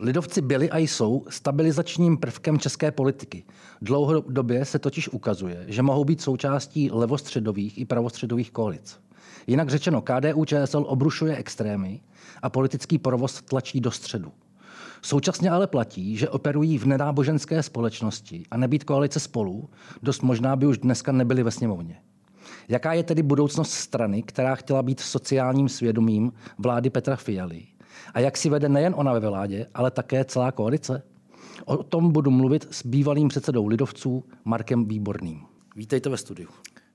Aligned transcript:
Lidovci 0.00 0.40
byli 0.40 0.70
a 0.70 0.78
jsou 0.78 1.24
stabilizačním 1.28 2.16
prvkem 2.16 2.58
české 2.58 2.90
politiky. 2.90 3.44
Dlouhodobě 3.82 4.64
se 4.64 4.78
totiž 4.78 5.08
ukazuje, 5.08 5.64
že 5.68 5.82
mohou 5.82 6.04
být 6.04 6.20
součástí 6.20 6.90
levostředových 6.92 7.78
i 7.78 7.84
pravostředových 7.84 8.50
koalic. 8.50 9.00
Jinak 9.46 9.68
řečeno, 9.70 10.02
KDU 10.02 10.44
ČSL 10.44 10.84
obrušuje 10.86 11.36
extrémy 11.36 12.00
a 12.42 12.50
politický 12.50 12.98
provoz 12.98 13.42
tlačí 13.42 13.80
do 13.80 13.90
středu. 13.90 14.32
Současně 15.02 15.50
ale 15.50 15.66
platí, 15.66 16.16
že 16.16 16.28
operují 16.28 16.78
v 16.78 16.86
nenáboženské 16.86 17.62
společnosti 17.62 18.42
a 18.50 18.56
nebýt 18.56 18.84
koalice 18.84 19.20
spolu, 19.20 19.70
dost 20.02 20.22
možná 20.22 20.56
by 20.56 20.66
už 20.66 20.78
dneska 20.78 21.12
nebyli 21.12 21.42
ve 21.42 21.50
sněmovně. 21.50 22.00
Jaká 22.68 22.92
je 22.92 23.02
tedy 23.02 23.22
budoucnost 23.22 23.70
strany, 23.70 24.22
která 24.22 24.54
chtěla 24.54 24.82
být 24.82 25.00
sociálním 25.00 25.68
svědomím 25.68 26.32
vlády 26.58 26.90
Petra 26.90 27.16
Fialy? 27.16 27.75
A 28.14 28.20
jak 28.20 28.36
si 28.36 28.48
vede 28.48 28.68
nejen 28.68 28.94
ona 28.96 29.12
ve 29.12 29.20
vládě, 29.20 29.66
ale 29.74 29.90
také 29.90 30.24
celá 30.24 30.52
koalice? 30.52 31.02
O 31.64 31.82
tom 31.82 32.12
budu 32.12 32.30
mluvit 32.30 32.68
s 32.70 32.86
bývalým 32.86 33.28
předsedou 33.28 33.66
lidovců 33.66 34.24
Markem 34.44 34.84
Výborným. 34.84 35.42
Vítejte 35.76 36.10
ve 36.10 36.16
studiu. 36.16 36.48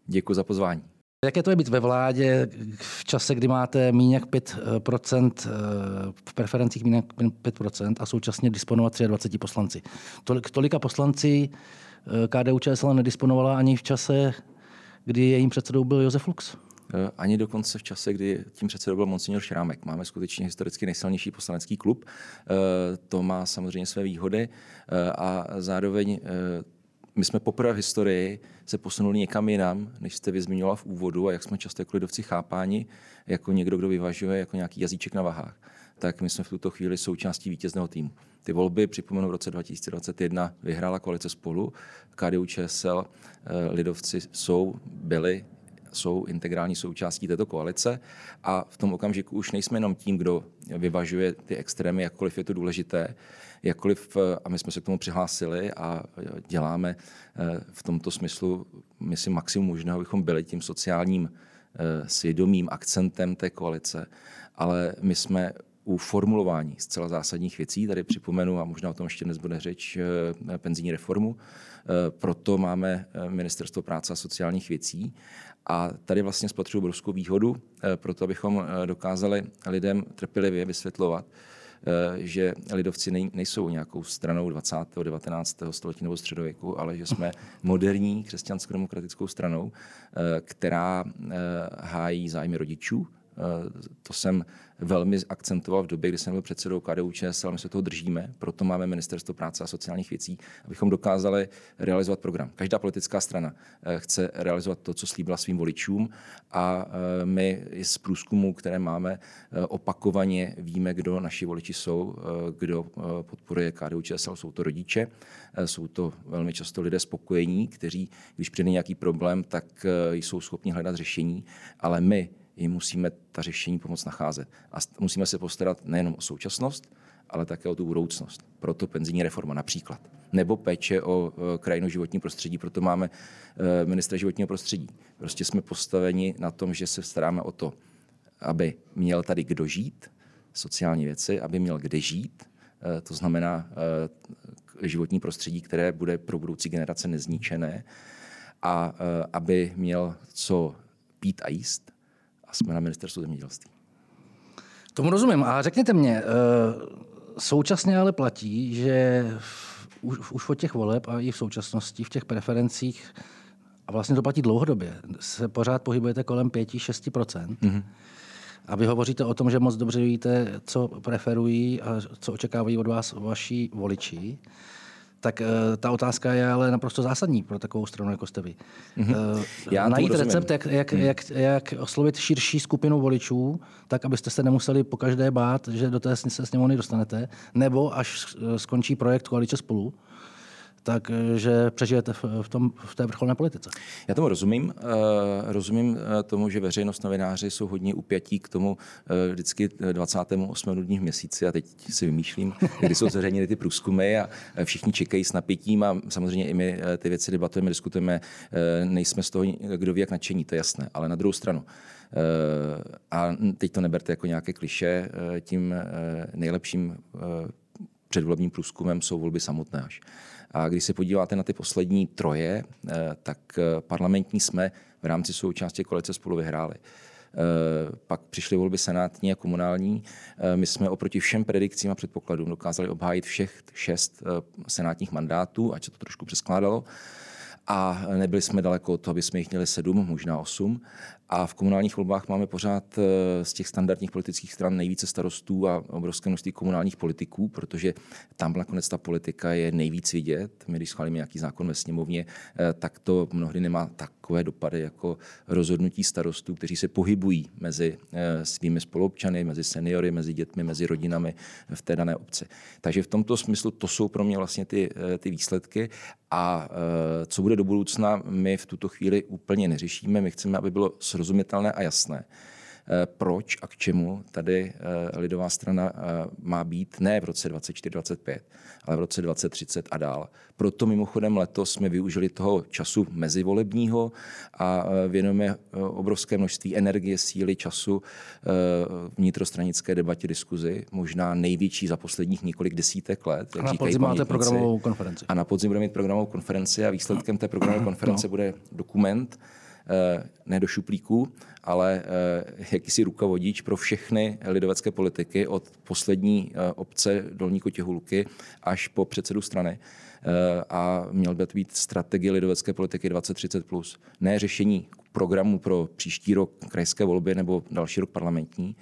Děkuji 0.07 0.33
za 0.33 0.43
pozvání. 0.43 0.81
Jaké 1.25 1.43
to 1.43 1.49
je 1.49 1.55
být 1.55 1.67
ve 1.67 1.79
vládě 1.79 2.49
v 2.77 3.03
čase, 3.03 3.35
kdy 3.35 3.47
máte 3.47 3.91
méně 3.91 4.15
jak 4.15 4.25
5%, 4.25 5.47
eh, 5.47 5.49
v 6.25 6.33
preferencích 6.33 6.83
méně 6.83 6.95
jak 6.95 7.05
5% 7.41 7.95
a 7.99 8.05
současně 8.05 8.49
disponovat 8.49 9.01
23 9.01 9.37
poslanci? 9.37 9.81
Tolik, 10.23 10.49
tolika 10.49 10.79
poslanci 10.79 11.49
eh, 11.49 12.27
KDU 12.27 12.59
ČSL 12.59 12.93
nedisponovala 12.93 13.57
ani 13.57 13.75
v 13.75 13.83
čase, 13.83 14.33
kdy 15.05 15.21
jejím 15.21 15.49
předsedou 15.49 15.83
byl 15.83 16.01
Josef 16.01 16.27
Lux. 16.27 16.57
Eh, 16.93 17.11
ani 17.17 17.37
dokonce 17.37 17.77
v 17.79 17.83
čase, 17.83 18.13
kdy 18.13 18.45
tím 18.53 18.67
předsedou 18.67 18.95
byl 18.95 19.05
Monsignor 19.05 19.41
Šrámek. 19.41 19.85
Máme 19.85 20.05
skutečně 20.05 20.45
historicky 20.45 20.85
nejsilnější 20.85 21.31
poslanecký 21.31 21.77
klub. 21.77 22.05
To 23.09 23.23
má 23.23 23.45
samozřejmě 23.45 23.85
své 23.85 24.03
výhody 24.03 24.49
a 25.17 25.47
zároveň 25.57 26.19
my 27.15 27.25
jsme 27.25 27.39
poprvé 27.39 27.73
v 27.73 27.75
historii 27.75 28.39
se 28.65 28.77
posunuli 28.77 29.19
někam 29.19 29.49
jinam, 29.49 29.91
než 29.99 30.15
jste 30.15 30.31
vyzmínila 30.31 30.75
v 30.75 30.85
úvodu 30.85 31.27
a 31.27 31.31
jak 31.31 31.43
jsme 31.43 31.57
často 31.57 31.81
jako 31.81 31.97
lidovci 31.97 32.23
chápáni, 32.23 32.85
jako 33.27 33.51
někdo, 33.51 33.77
kdo 33.77 33.87
vyvažuje 33.87 34.39
jako 34.39 34.55
nějaký 34.55 34.81
jazyček 34.81 35.13
na 35.13 35.21
vahách 35.21 35.57
tak 36.01 36.21
my 36.21 36.29
jsme 36.29 36.43
v 36.43 36.49
tuto 36.49 36.69
chvíli 36.69 36.97
součástí 36.97 37.49
vítězného 37.49 37.87
týmu. 37.87 38.11
Ty 38.43 38.53
volby, 38.53 38.87
připomenu, 38.87 39.27
v 39.27 39.31
roce 39.31 39.51
2021 39.51 40.53
vyhrála 40.63 40.99
koalice 40.99 41.29
spolu, 41.29 41.73
KDU 42.15 42.45
ČSL, 42.45 43.05
eh, 43.05 43.71
lidovci 43.71 44.19
jsou, 44.31 44.75
byli 44.85 45.45
jsou 45.91 46.25
integrální 46.25 46.75
součástí 46.75 47.27
této 47.27 47.45
koalice 47.45 47.99
a 48.43 48.65
v 48.69 48.77
tom 48.77 48.93
okamžiku 48.93 49.35
už 49.35 49.51
nejsme 49.51 49.77
jenom 49.77 49.95
tím, 49.95 50.17
kdo 50.17 50.43
vyvažuje 50.77 51.33
ty 51.33 51.55
extrémy, 51.55 52.03
jakkoliv 52.03 52.37
je 52.37 52.43
to 52.43 52.53
důležité, 52.53 53.15
jakkoliv, 53.63 54.17
a 54.45 54.49
my 54.49 54.59
jsme 54.59 54.71
se 54.71 54.81
k 54.81 54.85
tomu 54.85 54.97
přihlásili 54.97 55.71
a 55.73 56.03
děláme 56.47 56.95
eh, 56.95 57.59
v 57.71 57.83
tomto 57.83 58.11
smyslu, 58.11 58.67
myslím, 58.99 59.33
maximum 59.33 59.67
možného, 59.67 59.95
abychom 59.95 60.21
byli 60.21 60.43
tím 60.43 60.61
sociálním 60.61 61.29
eh, 61.31 62.09
svědomým 62.09 62.67
akcentem 62.71 63.35
té 63.35 63.49
koalice, 63.49 64.05
ale 64.55 64.95
my 65.01 65.15
jsme 65.15 65.53
u 65.83 65.97
formulování 65.97 66.75
zcela 66.77 67.07
zásadních 67.07 67.57
věcí, 67.57 67.87
tady 67.87 68.03
připomenu, 68.03 68.59
a 68.59 68.63
možná 68.63 68.89
o 68.89 68.93
tom 68.93 69.05
ještě 69.05 69.25
dnes 69.25 69.37
bude 69.37 69.59
řeč, 69.59 69.97
eh, 69.97 70.57
penzijní 70.57 70.91
reformu. 70.91 71.35
Proto 72.09 72.57
máme 72.57 73.05
Ministerstvo 73.29 73.81
práce 73.81 74.13
a 74.13 74.15
sociálních 74.15 74.69
věcí 74.69 75.13
a 75.65 75.89
tady 76.05 76.21
vlastně 76.21 76.49
spatřuju 76.49 76.79
obrovskou 76.81 77.11
výhodu, 77.11 77.55
proto 77.95 78.23
abychom 78.23 78.65
dokázali 78.85 79.43
lidem 79.67 80.03
trpělivě 80.15 80.65
vysvětlovat, 80.65 81.25
Eh, 81.85 82.17
že 82.17 82.53
lidovci 82.73 83.11
nejsou 83.33 83.69
nějakou 83.69 84.03
stranou 84.03 84.49
20. 84.49 85.03
19. 85.03 85.71
století 85.71 86.03
nebo 86.03 86.17
středověku, 86.17 86.79
ale 86.79 86.97
že 86.97 87.05
jsme 87.05 87.31
moderní 87.63 88.23
křesťansko-demokratickou 88.23 89.27
stranou, 89.27 89.71
eh, 89.71 90.41
která 90.41 91.03
eh, 91.07 91.35
hájí 91.79 92.29
zájmy 92.29 92.57
rodičů, 92.57 93.07
to 94.03 94.13
jsem 94.13 94.45
velmi 94.81 95.17
akcentoval 95.29 95.83
v 95.83 95.87
době, 95.87 96.09
kdy 96.09 96.17
jsem 96.17 96.33
byl 96.33 96.41
předsedou 96.41 96.79
KDU 96.79 97.11
ČSL, 97.11 97.51
my 97.51 97.59
se 97.59 97.69
toho 97.69 97.81
držíme, 97.81 98.33
proto 98.39 98.65
máme 98.65 98.87
Ministerstvo 98.87 99.33
práce 99.33 99.63
a 99.63 99.67
sociálních 99.67 100.09
věcí, 100.09 100.37
abychom 100.65 100.89
dokázali 100.89 101.49
realizovat 101.79 102.19
program. 102.19 102.51
Každá 102.55 102.79
politická 102.79 103.21
strana 103.21 103.55
eh, 103.83 103.99
chce 103.99 104.31
realizovat 104.33 104.79
to, 104.79 104.93
co 104.93 105.07
slíbila 105.07 105.37
svým 105.37 105.57
voličům 105.57 106.09
a 106.51 106.85
eh, 107.21 107.25
my 107.25 107.65
z 107.83 107.97
průzkumu, 107.97 108.53
které 108.53 108.79
máme, 108.79 109.19
eh, 109.51 109.65
opakovaně 109.65 110.55
víme, 110.57 110.93
kdo 110.93 111.19
naši 111.19 111.45
voliči 111.45 111.73
jsou, 111.73 112.15
kdo 112.59 112.85
podporuje 113.21 113.71
KDU 113.71 114.01
ČSL, 114.01 114.35
jsou 114.35 114.51
to 114.51 114.63
rodiče, 114.63 115.07
jsou 115.65 115.87
to 115.87 116.13
velmi 116.25 116.53
často 116.53 116.81
lidé 116.81 116.99
spokojení, 116.99 117.67
kteří, 117.67 118.09
když 118.35 118.49
přijde 118.49 118.71
nějaký 118.71 118.95
problém, 118.95 119.43
tak 119.43 119.85
jsou 120.11 120.41
schopni 120.41 120.71
hledat 120.71 120.95
řešení, 120.95 121.45
ale 121.79 122.01
my 122.01 122.29
jim 122.61 122.71
musíme 122.71 123.11
ta 123.31 123.41
řešení 123.41 123.79
pomoct 123.79 124.05
nacházet. 124.05 124.49
A 124.71 124.77
musíme 124.99 125.25
se 125.25 125.37
postarat 125.37 125.85
nejenom 125.85 126.15
o 126.17 126.21
současnost, 126.21 126.95
ale 127.29 127.45
také 127.45 127.69
o 127.69 127.75
tu 127.75 127.85
budoucnost. 127.85 128.45
Proto 128.59 128.87
penzijní 128.87 129.23
reforma 129.23 129.53
například. 129.53 130.01
Nebo 130.33 130.57
péče 130.57 131.01
o 131.01 131.33
krajinu 131.59 131.89
životní 131.89 132.19
prostředí, 132.19 132.57
proto 132.57 132.81
máme 132.81 133.09
e, 133.09 133.85
ministra 133.85 134.17
životního 134.17 134.47
prostředí. 134.47 134.87
Prostě 135.17 135.45
jsme 135.45 135.61
postaveni 135.61 136.35
na 136.39 136.51
tom, 136.51 136.73
že 136.73 136.87
se 136.87 137.03
staráme 137.03 137.41
o 137.41 137.51
to, 137.51 137.73
aby 138.39 138.73
měl 138.95 139.23
tady 139.23 139.43
kdo 139.43 139.67
žít, 139.67 140.11
sociální 140.53 141.05
věci, 141.05 141.41
aby 141.41 141.59
měl 141.59 141.77
kde 141.77 141.99
žít, 141.99 142.43
e, 142.97 143.01
to 143.01 143.13
znamená 143.13 143.69
e, 144.81 144.87
životní 144.87 145.19
prostředí, 145.19 145.61
které 145.61 145.91
bude 145.91 146.17
pro 146.17 146.39
budoucí 146.39 146.69
generace 146.69 147.07
nezničené, 147.07 147.83
a 148.61 148.93
aby 149.33 149.73
měl 149.75 150.15
co 150.33 150.75
pít 151.19 151.41
a 151.45 151.49
jíst, 151.49 151.91
a 152.51 152.53
jsme 152.53 152.73
na 152.73 152.79
ministerstvu 152.79 153.21
zemědělství. 153.21 153.71
Tomu 154.93 155.09
rozumím. 155.09 155.43
A 155.43 155.61
řekněte 155.61 155.93
mě, 155.93 156.17
eh, 156.17 156.23
současně 157.37 157.97
ale 157.97 158.11
platí, 158.11 158.75
že 158.75 159.25
už, 160.01 160.31
už 160.31 160.49
od 160.49 160.55
těch 160.55 160.73
voleb 160.73 161.07
a 161.07 161.19
i 161.19 161.31
v 161.31 161.37
současnosti 161.37 162.03
v 162.03 162.09
těch 162.09 162.25
preferencích, 162.25 163.13
a 163.87 163.91
vlastně 163.91 164.15
to 164.15 164.21
platí 164.21 164.41
dlouhodobě, 164.41 165.01
se 165.19 165.47
pořád 165.47 165.81
pohybujete 165.81 166.23
kolem 166.23 166.49
5-6%. 166.49 167.57
Mm-hmm. 167.61 167.83
A 168.67 168.75
vy 168.75 168.85
hovoříte 168.85 169.25
o 169.25 169.33
tom, 169.33 169.51
že 169.51 169.59
moc 169.59 169.75
dobře 169.75 170.01
víte, 170.01 170.61
co 170.65 170.87
preferují 170.87 171.81
a 171.81 172.01
co 172.19 172.33
očekávají 172.33 172.77
od 172.77 172.87
vás 172.87 173.13
vaši 173.13 173.69
voliči 173.73 174.39
tak 175.21 175.41
uh, 175.41 175.77
ta 175.77 175.91
otázka 175.91 176.33
je 176.33 176.51
ale 176.51 176.71
naprosto 176.71 177.01
zásadní 177.01 177.43
pro 177.43 177.59
takovou 177.59 177.85
stranu, 177.85 178.11
jako 178.11 178.27
jste 178.27 178.41
vy. 178.41 178.55
Mm-hmm. 178.97 179.35
Uh, 179.35 179.43
Já 179.71 179.89
najít 179.89 180.11
recept, 180.11 180.51
jak, 180.51 180.65
jak, 180.65 180.93
mm. 180.93 180.99
jak, 180.99 181.29
jak 181.29 181.73
oslovit 181.79 182.17
širší 182.17 182.59
skupinu 182.59 182.99
voličů, 183.01 183.59
tak 183.87 184.05
abyste 184.05 184.29
se 184.29 184.43
nemuseli 184.43 184.83
po 184.83 184.97
každé 184.97 185.31
bát, 185.31 185.67
že 185.67 185.89
do 185.89 185.99
té 185.99 186.15
se 186.15 186.45
sněmovny 186.45 186.77
dostanete, 186.77 187.29
nebo 187.53 187.97
až 187.97 188.35
skončí 188.57 188.95
projekt 188.95 189.27
Koalice 189.27 189.57
spolu, 189.57 189.93
takže 190.83 191.71
přežijete 191.71 192.13
v, 192.41 192.49
tom, 192.49 192.71
v 192.85 192.95
té 192.95 193.05
vrcholné 193.05 193.35
politice. 193.35 193.69
Já 194.07 194.15
tomu 194.15 194.27
rozumím. 194.27 194.73
Uh, 194.83 194.91
rozumím 195.45 195.97
eh, 195.97 196.23
tomu, 196.23 196.49
že 196.49 196.59
veřejnost 196.59 197.03
novináři 197.03 197.51
jsou 197.51 197.67
hodně 197.67 197.93
upjatí 197.93 198.39
k 198.39 198.49
tomu 198.49 198.77
vždycky 199.31 199.69
28. 199.91 200.53
dní 200.83 200.99
v 200.99 201.01
měsíci 201.01 201.47
a 201.47 201.51
teď 201.51 201.65
si 201.89 202.05
vymýšlím, 202.05 202.53
kdy 202.79 202.95
jsou 202.95 203.09
zveřejněny 203.09 203.47
ty 203.47 203.55
průzkumy 203.55 204.19
a 204.19 204.29
všichni 204.63 204.93
čekají 204.93 205.23
s 205.23 205.33
napětím 205.33 205.83
a 205.83 206.01
samozřejmě 206.09 206.47
i 206.47 206.53
my 206.53 206.81
ty 206.97 207.09
věci 207.09 207.31
debatujeme, 207.31 207.69
diskutujeme, 207.69 208.21
nejsme 208.83 209.23
z 209.23 209.29
toho, 209.29 209.45
kdo 209.75 209.93
ví, 209.93 210.01
jak 210.01 210.11
nadšení, 210.11 210.45
to 210.45 210.55
je 210.55 210.57
jasné, 210.57 210.89
ale 210.93 211.09
na 211.09 211.15
druhou 211.15 211.33
stranu. 211.33 211.65
A 213.11 213.35
teď 213.57 213.71
to 213.71 213.81
neberte 213.81 214.11
jako 214.11 214.27
nějaké 214.27 214.53
kliše, 214.53 215.09
tím 215.41 215.75
nejlepším 216.33 216.97
předvolebním 218.11 218.51
průzkumem 218.51 219.01
jsou 219.01 219.19
volby 219.19 219.39
samotné 219.39 219.81
až. 219.81 220.01
A 220.53 220.69
když 220.69 220.83
se 220.83 220.93
podíváte 220.93 221.35
na 221.35 221.43
ty 221.43 221.53
poslední 221.53 222.07
troje, 222.07 222.63
eh, 222.89 222.93
tak 223.23 223.37
eh, 223.57 223.81
parlamentní 223.81 224.39
jsme 224.39 224.71
v 225.01 225.05
rámci 225.05 225.33
součásti 225.33 225.83
koalice 225.83 226.13
spolu 226.13 226.35
vyhráli. 226.35 226.75
Eh, 226.75 227.37
pak 228.07 228.21
přišly 228.21 228.57
volby 228.57 228.77
senátní 228.77 229.31
a 229.31 229.35
komunální. 229.35 230.03
My 230.55 230.65
jsme 230.67 230.89
oproti 230.89 231.19
všem 231.19 231.43
predikcím 231.43 231.91
a 231.91 231.95
předpokladům 231.95 232.49
dokázali 232.49 232.89
obhájit 232.89 233.25
všech 233.25 233.61
šest 233.73 234.23
senátních 234.67 235.11
mandátů, 235.11 235.73
ať 235.73 235.85
se 235.85 235.91
to 235.91 235.97
trošku 235.97 236.25
přeskládalo. 236.25 236.83
A 237.67 238.05
nebyli 238.17 238.41
jsme 238.41 238.61
daleko 238.61 238.93
od 238.93 239.01
toho, 239.01 239.11
aby 239.11 239.21
jsme 239.21 239.39
jich 239.39 239.49
měli 239.49 239.67
sedm, 239.67 240.05
možná 240.07 240.39
osm. 240.39 240.81
A 241.33 241.47
v 241.47 241.53
komunálních 241.53 241.97
volbách 241.97 242.27
máme 242.27 242.47
pořád 242.47 242.97
eh, 242.97 243.45
z 243.45 243.53
těch 243.53 243.67
standardních 243.67 244.11
politických 244.11 244.53
stran 244.53 244.77
nejvíce 244.77 245.07
starostů 245.07 245.67
a 245.67 245.83
obrovské 245.89 246.29
množství 246.29 246.51
komunálních 246.51 246.97
politiků, 246.97 247.47
protože 247.47 247.93
tam 248.35 248.53
nakonec 248.53 248.89
ta 248.89 248.97
politika 248.97 249.53
je 249.53 249.71
nejvíc 249.71 250.13
vidět. 250.13 250.51
My, 250.67 250.77
když 250.77 250.89
schválíme 250.89 251.15
nějaký 251.15 251.39
zákon 251.39 251.67
ve 251.67 251.73
sněmovně, 251.73 252.25
eh, 252.25 252.73
tak 252.73 252.99
to 252.99 253.27
mnohdy 253.33 253.59
nemá 253.59 253.85
takové 253.85 254.43
dopady 254.43 254.79
jako 254.79 255.17
rozhodnutí 255.47 256.03
starostů, 256.03 256.55
kteří 256.55 256.75
se 256.75 256.87
pohybují 256.87 257.49
mezi 257.59 257.97
eh, 258.13 258.45
svými 258.45 258.81
spoluobčany, 258.81 259.43
mezi 259.43 259.63
seniory, 259.63 260.11
mezi 260.11 260.33
dětmi, 260.33 260.63
mezi 260.63 260.87
rodinami 260.87 261.35
v 261.73 261.81
té 261.81 261.95
dané 261.95 262.15
obci. 262.15 262.45
Takže 262.81 263.03
v 263.03 263.07
tomto 263.07 263.37
smyslu 263.37 263.71
to 263.71 263.87
jsou 263.87 264.07
pro 264.07 264.23
mě 264.23 264.37
vlastně 264.37 264.65
ty, 264.65 264.89
ty 265.19 265.31
výsledky. 265.31 265.89
A 266.33 266.69
co 267.27 267.41
bude 267.41 267.55
do 267.55 267.63
budoucna, 267.63 268.23
my 268.25 268.57
v 268.57 268.65
tuto 268.65 268.87
chvíli 268.87 269.23
úplně 269.23 269.67
neřešíme. 269.67 270.21
My 270.21 270.31
chceme, 270.31 270.57
aby 270.57 270.71
bylo 270.71 270.93
srozumitelné 271.21 271.71
a 271.71 271.81
jasné, 271.81 272.23
eh, 272.23 273.05
proč 273.05 273.57
a 273.61 273.67
k 273.67 273.77
čemu 273.77 274.23
tady 274.31 274.73
eh, 274.73 275.19
lidová 275.19 275.49
strana 275.49 275.91
eh, 275.93 275.99
má 276.41 276.63
být 276.63 276.99
ne 276.99 277.21
v 277.21 277.23
roce 277.23 277.49
2024-2025, 277.53 278.39
ale 278.85 278.97
v 278.97 278.99
roce 278.99 279.21
2030 279.21 279.87
a 279.91 279.97
dál. 279.97 280.29
Proto 280.57 280.85
mimochodem 280.85 281.37
letos 281.37 281.71
jsme 281.71 281.89
využili 281.89 282.29
toho 282.29 282.61
času 282.69 283.07
mezivolebního 283.11 284.11
a 284.53 284.85
věnujeme 285.07 285.55
obrovské 285.71 286.37
množství 286.37 286.77
energie, 286.77 287.17
síly, 287.17 287.55
času 287.55 288.01
vnitrostranické 289.17 289.95
debatě, 289.95 290.27
diskuzi, 290.27 290.85
možná 290.91 291.33
největší 291.33 291.87
za 291.87 291.97
posledních 291.97 292.43
několik 292.43 292.73
desítek 292.73 293.25
let. 293.25 293.55
A 293.59 293.63
na 293.63 293.73
podzim 293.73 294.01
máte 294.01 294.25
programovou 294.25 294.79
konferenci. 294.79 295.25
A 295.27 295.33
na 295.33 295.43
podzim 295.45 295.69
budeme 295.69 295.85
mít 295.85 295.93
programovou 295.93 296.25
konferenci 296.25 296.85
a 296.85 296.89
výsledkem 296.89 297.37
té 297.37 297.47
programové 297.47 297.83
konference 297.83 298.27
no. 298.27 298.29
bude 298.29 298.53
dokument, 298.71 299.39
ne 300.45 300.59
do 300.59 300.67
šuplíků, 300.67 301.27
ale 301.63 302.03
eh, 302.05 302.65
jakýsi 302.71 303.03
rukavodič 303.03 303.61
pro 303.61 303.75
všechny 303.75 304.37
lidovecké 304.45 304.91
politiky 304.91 305.47
od 305.47 305.71
poslední 305.83 306.51
eh, 306.53 306.73
obce 306.73 307.25
Dolní 307.31 307.59
Kotěhulky 307.59 308.25
až 308.63 308.87
po 308.87 309.05
předsedu 309.05 309.41
strany. 309.41 309.79
A 310.69 311.07
měl 311.11 311.35
by 311.35 311.47
být 311.53 311.71
strategie 311.77 312.31
lidovecké 312.31 312.73
politiky 312.73 313.09
2030+. 313.09 313.63
Plus. 313.63 313.99
Ne 314.19 314.39
řešení 314.39 314.87
programu 315.11 315.59
pro 315.59 315.89
příští 315.95 316.33
rok 316.33 316.51
krajské 316.69 317.05
volby 317.05 317.35
nebo 317.35 317.63
další 317.71 318.01
rok 318.01 318.09
parlamentní, 318.09 318.75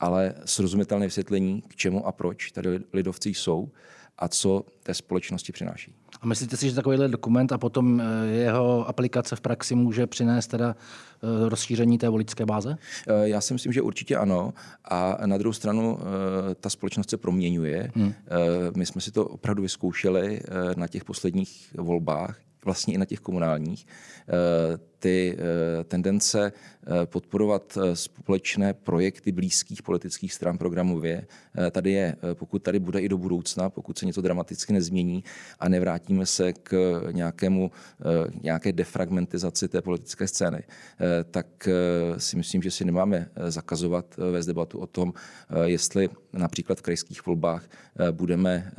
ale 0.00 0.34
srozumitelné 0.44 1.06
vysvětlení, 1.06 1.62
k 1.68 1.76
čemu 1.76 2.06
a 2.06 2.12
proč 2.12 2.50
tady 2.50 2.80
lidovci 2.92 3.28
jsou 3.28 3.70
a 4.18 4.28
co 4.28 4.64
té 4.82 4.94
společnosti 4.94 5.52
přináší. 5.52 5.94
A 6.24 6.26
myslíte 6.26 6.56
si, 6.56 6.68
že 6.68 6.74
takovýhle 6.74 7.08
dokument 7.08 7.52
a 7.52 7.58
potom 7.58 8.00
eh, 8.00 8.26
jeho 8.26 8.88
aplikace 8.88 9.36
v 9.36 9.40
praxi 9.40 9.74
může 9.74 10.06
přinést 10.06 10.46
teda 10.46 10.76
eh, 10.76 11.48
rozšíření 11.48 11.98
té 11.98 12.08
voličské 12.08 12.46
báze? 12.46 12.76
Eh, 13.08 13.28
já 13.28 13.40
si 13.40 13.52
myslím, 13.52 13.72
že 13.72 13.82
určitě 13.82 14.16
ano. 14.16 14.54
A 14.84 15.26
na 15.26 15.38
druhou 15.38 15.52
stranu 15.52 15.98
ta 16.60 16.70
společnost 16.70 17.10
se 17.10 17.16
proměňuje. 17.16 17.90
Hmm. 17.94 18.14
My 18.76 18.86
jsme 18.86 19.00
si 19.00 19.12
to 19.12 19.26
opravdu 19.26 19.62
vyzkoušeli 19.62 20.40
na 20.76 20.88
těch 20.88 21.04
posledních 21.04 21.74
volbách, 21.78 22.36
vlastně 22.64 22.94
i 22.94 22.98
na 22.98 23.04
těch 23.04 23.20
komunálních 23.20 23.86
ty 25.04 25.36
eh, 25.36 25.84
tendence 25.84 26.52
eh, 26.52 27.06
podporovat 27.06 27.78
eh, 27.78 27.96
společné 27.96 28.72
projekty 28.72 29.32
blízkých 29.32 29.82
politických 29.82 30.32
stran 30.32 30.58
programově 30.58 31.26
tady 31.70 31.92
je. 31.92 32.16
Pokud 32.34 32.62
tady 32.62 32.78
bude 32.78 33.00
i 33.00 33.08
do 33.08 33.18
budoucna, 33.18 33.70
pokud 33.70 33.98
se 33.98 34.06
něco 34.06 34.20
dramaticky 34.20 34.72
nezmění 34.72 35.24
a 35.60 35.68
nevrátíme 35.68 36.26
se 36.26 36.52
k 36.52 37.00
nějakému, 37.12 37.70
nějaké 38.42 38.72
defragmentizaci 38.72 39.68
té 39.68 39.82
politické 39.82 40.28
scény, 40.28 40.62
tak 41.30 41.68
si 42.18 42.36
myslím, 42.36 42.62
že 42.62 42.70
si 42.70 42.84
nemáme 42.84 43.28
zakazovat 43.48 44.16
vést 44.32 44.46
debatu 44.46 44.78
o 44.78 44.86
tom, 44.86 45.12
jestli 45.64 46.08
například 46.32 46.78
v 46.78 46.82
krajských 46.82 47.26
volbách 47.26 47.68
budeme 48.10 48.72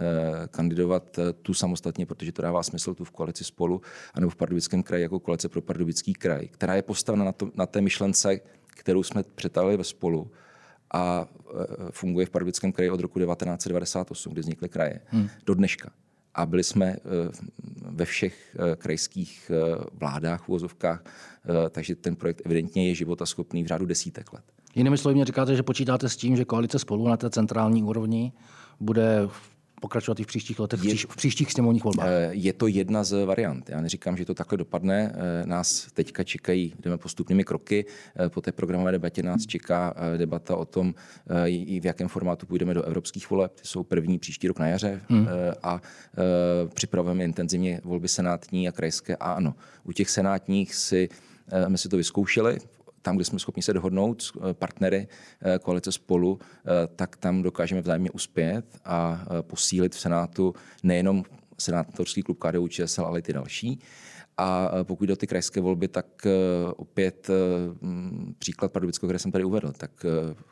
kandidovat 0.52 1.20
tu 1.42 1.54
samostatně, 1.54 2.06
protože 2.06 2.32
to 2.32 2.42
dává 2.42 2.64
smysl 2.64 2.94
tu 2.94 3.04
v 3.04 3.12
koalici 3.12 3.44
spolu, 3.44 3.82
anebo 4.14 4.30
v 4.30 4.36
Pardubickém 4.36 4.84
kraji 4.84 5.04
jako 5.04 5.20
koalice 5.20 5.50
pro 5.50 5.62
Pardubický 5.62 6.15
kraj, 6.18 6.48
která 6.48 6.76
je 6.76 6.82
postavena 6.82 7.26
na, 7.26 7.32
to, 7.32 7.52
na 7.56 7.66
té 7.66 7.82
myšlence, 7.82 8.40
kterou 8.68 9.04
jsme 9.04 9.24
přetavili 9.24 9.78
ve 9.78 9.84
spolu 9.84 10.32
a 10.94 11.28
e, 11.28 11.92
funguje 11.92 12.26
v 12.26 12.30
Pardubickém 12.30 12.72
kraji 12.72 12.90
od 12.90 13.00
roku 13.00 13.20
1998, 13.20 14.34
kdy 14.34 14.42
vznikly 14.42 14.70
kraje, 14.70 15.02
hmm. 15.06 15.30
do 15.46 15.54
dneška. 15.54 15.92
A 16.36 16.46
byli 16.46 16.64
jsme 16.64 16.86
e, 16.86 17.00
ve 17.90 18.06
všech 18.06 18.56
e, 18.60 18.76
krajských 18.76 19.52
vládách, 19.94 20.42
v 20.42 20.50
úvozovkách, 20.50 21.04
takže 21.70 21.96
ten 21.96 22.16
projekt 22.16 22.42
evidentně 22.46 22.88
je 22.88 22.96
životaschopný 22.96 23.64
v 23.64 23.68
řádu 23.68 23.86
desítek 23.86 24.34
let. 24.34 24.44
Jinými 24.76 24.98
slovy 24.98 25.16
mě 25.16 25.26
říkáte, 25.26 25.56
že 25.56 25.64
počítáte 25.64 26.10
s 26.10 26.16
tím, 26.16 26.36
že 26.36 26.46
koalice 26.46 26.80
spolu 26.80 27.08
na 27.08 27.18
té 27.18 27.30
centrální 27.30 27.84
úrovni 27.84 28.34
bude 28.80 29.22
v 29.28 29.55
pokračovat 29.82 30.20
i 30.20 30.24
v 30.24 30.28
příštích 30.28 30.60
letech, 30.60 30.84
je, 30.84 30.96
v 30.96 31.16
příštích 31.16 31.52
sněmovních 31.52 31.84
volbách? 31.84 32.08
Eh, 32.10 32.30
je 32.32 32.54
to 32.54 32.68
jedna 32.68 33.04
z 33.04 33.26
variant. 33.26 33.70
Já 33.70 33.82
neříkám, 33.82 34.18
že 34.18 34.26
to 34.26 34.34
takhle 34.34 34.58
dopadne. 34.58 35.16
Eh, 35.16 35.46
nás 35.46 35.88
teďka 35.94 36.24
čekají, 36.24 36.74
jdeme 36.80 36.98
postupnými 36.98 37.44
kroky. 37.44 37.86
Eh, 38.16 38.30
po 38.30 38.42
té 38.42 38.52
programové 38.52 38.92
debatě 38.92 39.24
nás 39.24 39.46
čeká 39.46 39.94
debata 40.18 40.56
o 40.56 40.66
tom, 40.66 40.94
i 41.46 41.80
v 41.80 41.86
jakém 41.86 42.08
formátu 42.08 42.46
půjdeme 42.46 42.74
do 42.74 42.84
evropských 42.84 43.30
voleb. 43.30 43.52
Ty 43.56 43.68
jsou 43.68 43.84
první 43.84 44.20
příští 44.20 44.48
rok 44.48 44.60
na 44.60 44.68
jaře 44.68 45.02
hmm. 45.10 45.28
a 45.64 45.82
připravujeme 46.74 47.24
intenzivně 47.24 47.82
volby 47.84 48.08
senátní 48.08 48.68
a 48.68 48.72
krajské. 48.72 49.16
A 49.16 49.32
ano, 49.32 49.56
u 49.84 49.92
těch 49.92 50.10
senátních 50.10 50.76
si 50.76 51.10
my 51.68 51.78
si 51.78 51.90
to 51.90 51.98
vyzkoušeli 51.98 52.58
tam, 53.06 53.16
kde 53.16 53.26
jsme 53.26 53.40
schopni 53.40 53.64
se 53.64 53.74
dohodnout 53.74 54.22
s 54.22 54.32
eh, 54.36 54.54
partnery 54.54 55.08
eh, 55.42 55.60
koalice 55.60 55.92
spolu, 55.92 56.40
eh, 56.42 56.88
tak 56.96 57.18
tam 57.18 57.42
dokážeme 57.42 57.82
vzájemně 57.82 58.12
uspět 58.12 58.66
a 58.86 59.26
posílit 59.42 59.96
v 59.96 60.00
Senátu 60.00 60.54
nejenom 60.84 61.24
senátorský 61.60 62.22
klub 62.24 62.40
KDU 62.40 62.68
ČSL, 62.68 63.06
ale 63.06 63.20
i 63.20 63.22
ty 63.22 63.34
další. 63.34 63.80
A 64.38 64.72
pokud 64.84 65.06
jde 65.06 65.14
o 65.14 65.16
ty 65.16 65.28
krajské 65.28 65.62
volby, 65.62 65.88
tak 65.88 66.28
opět 66.76 67.30
příklad 68.40 68.72
Pardubického, 68.72 69.08
které 69.08 69.20
jsem 69.20 69.32
tady 69.32 69.44
uvedl, 69.44 69.72
tak 69.72 70.06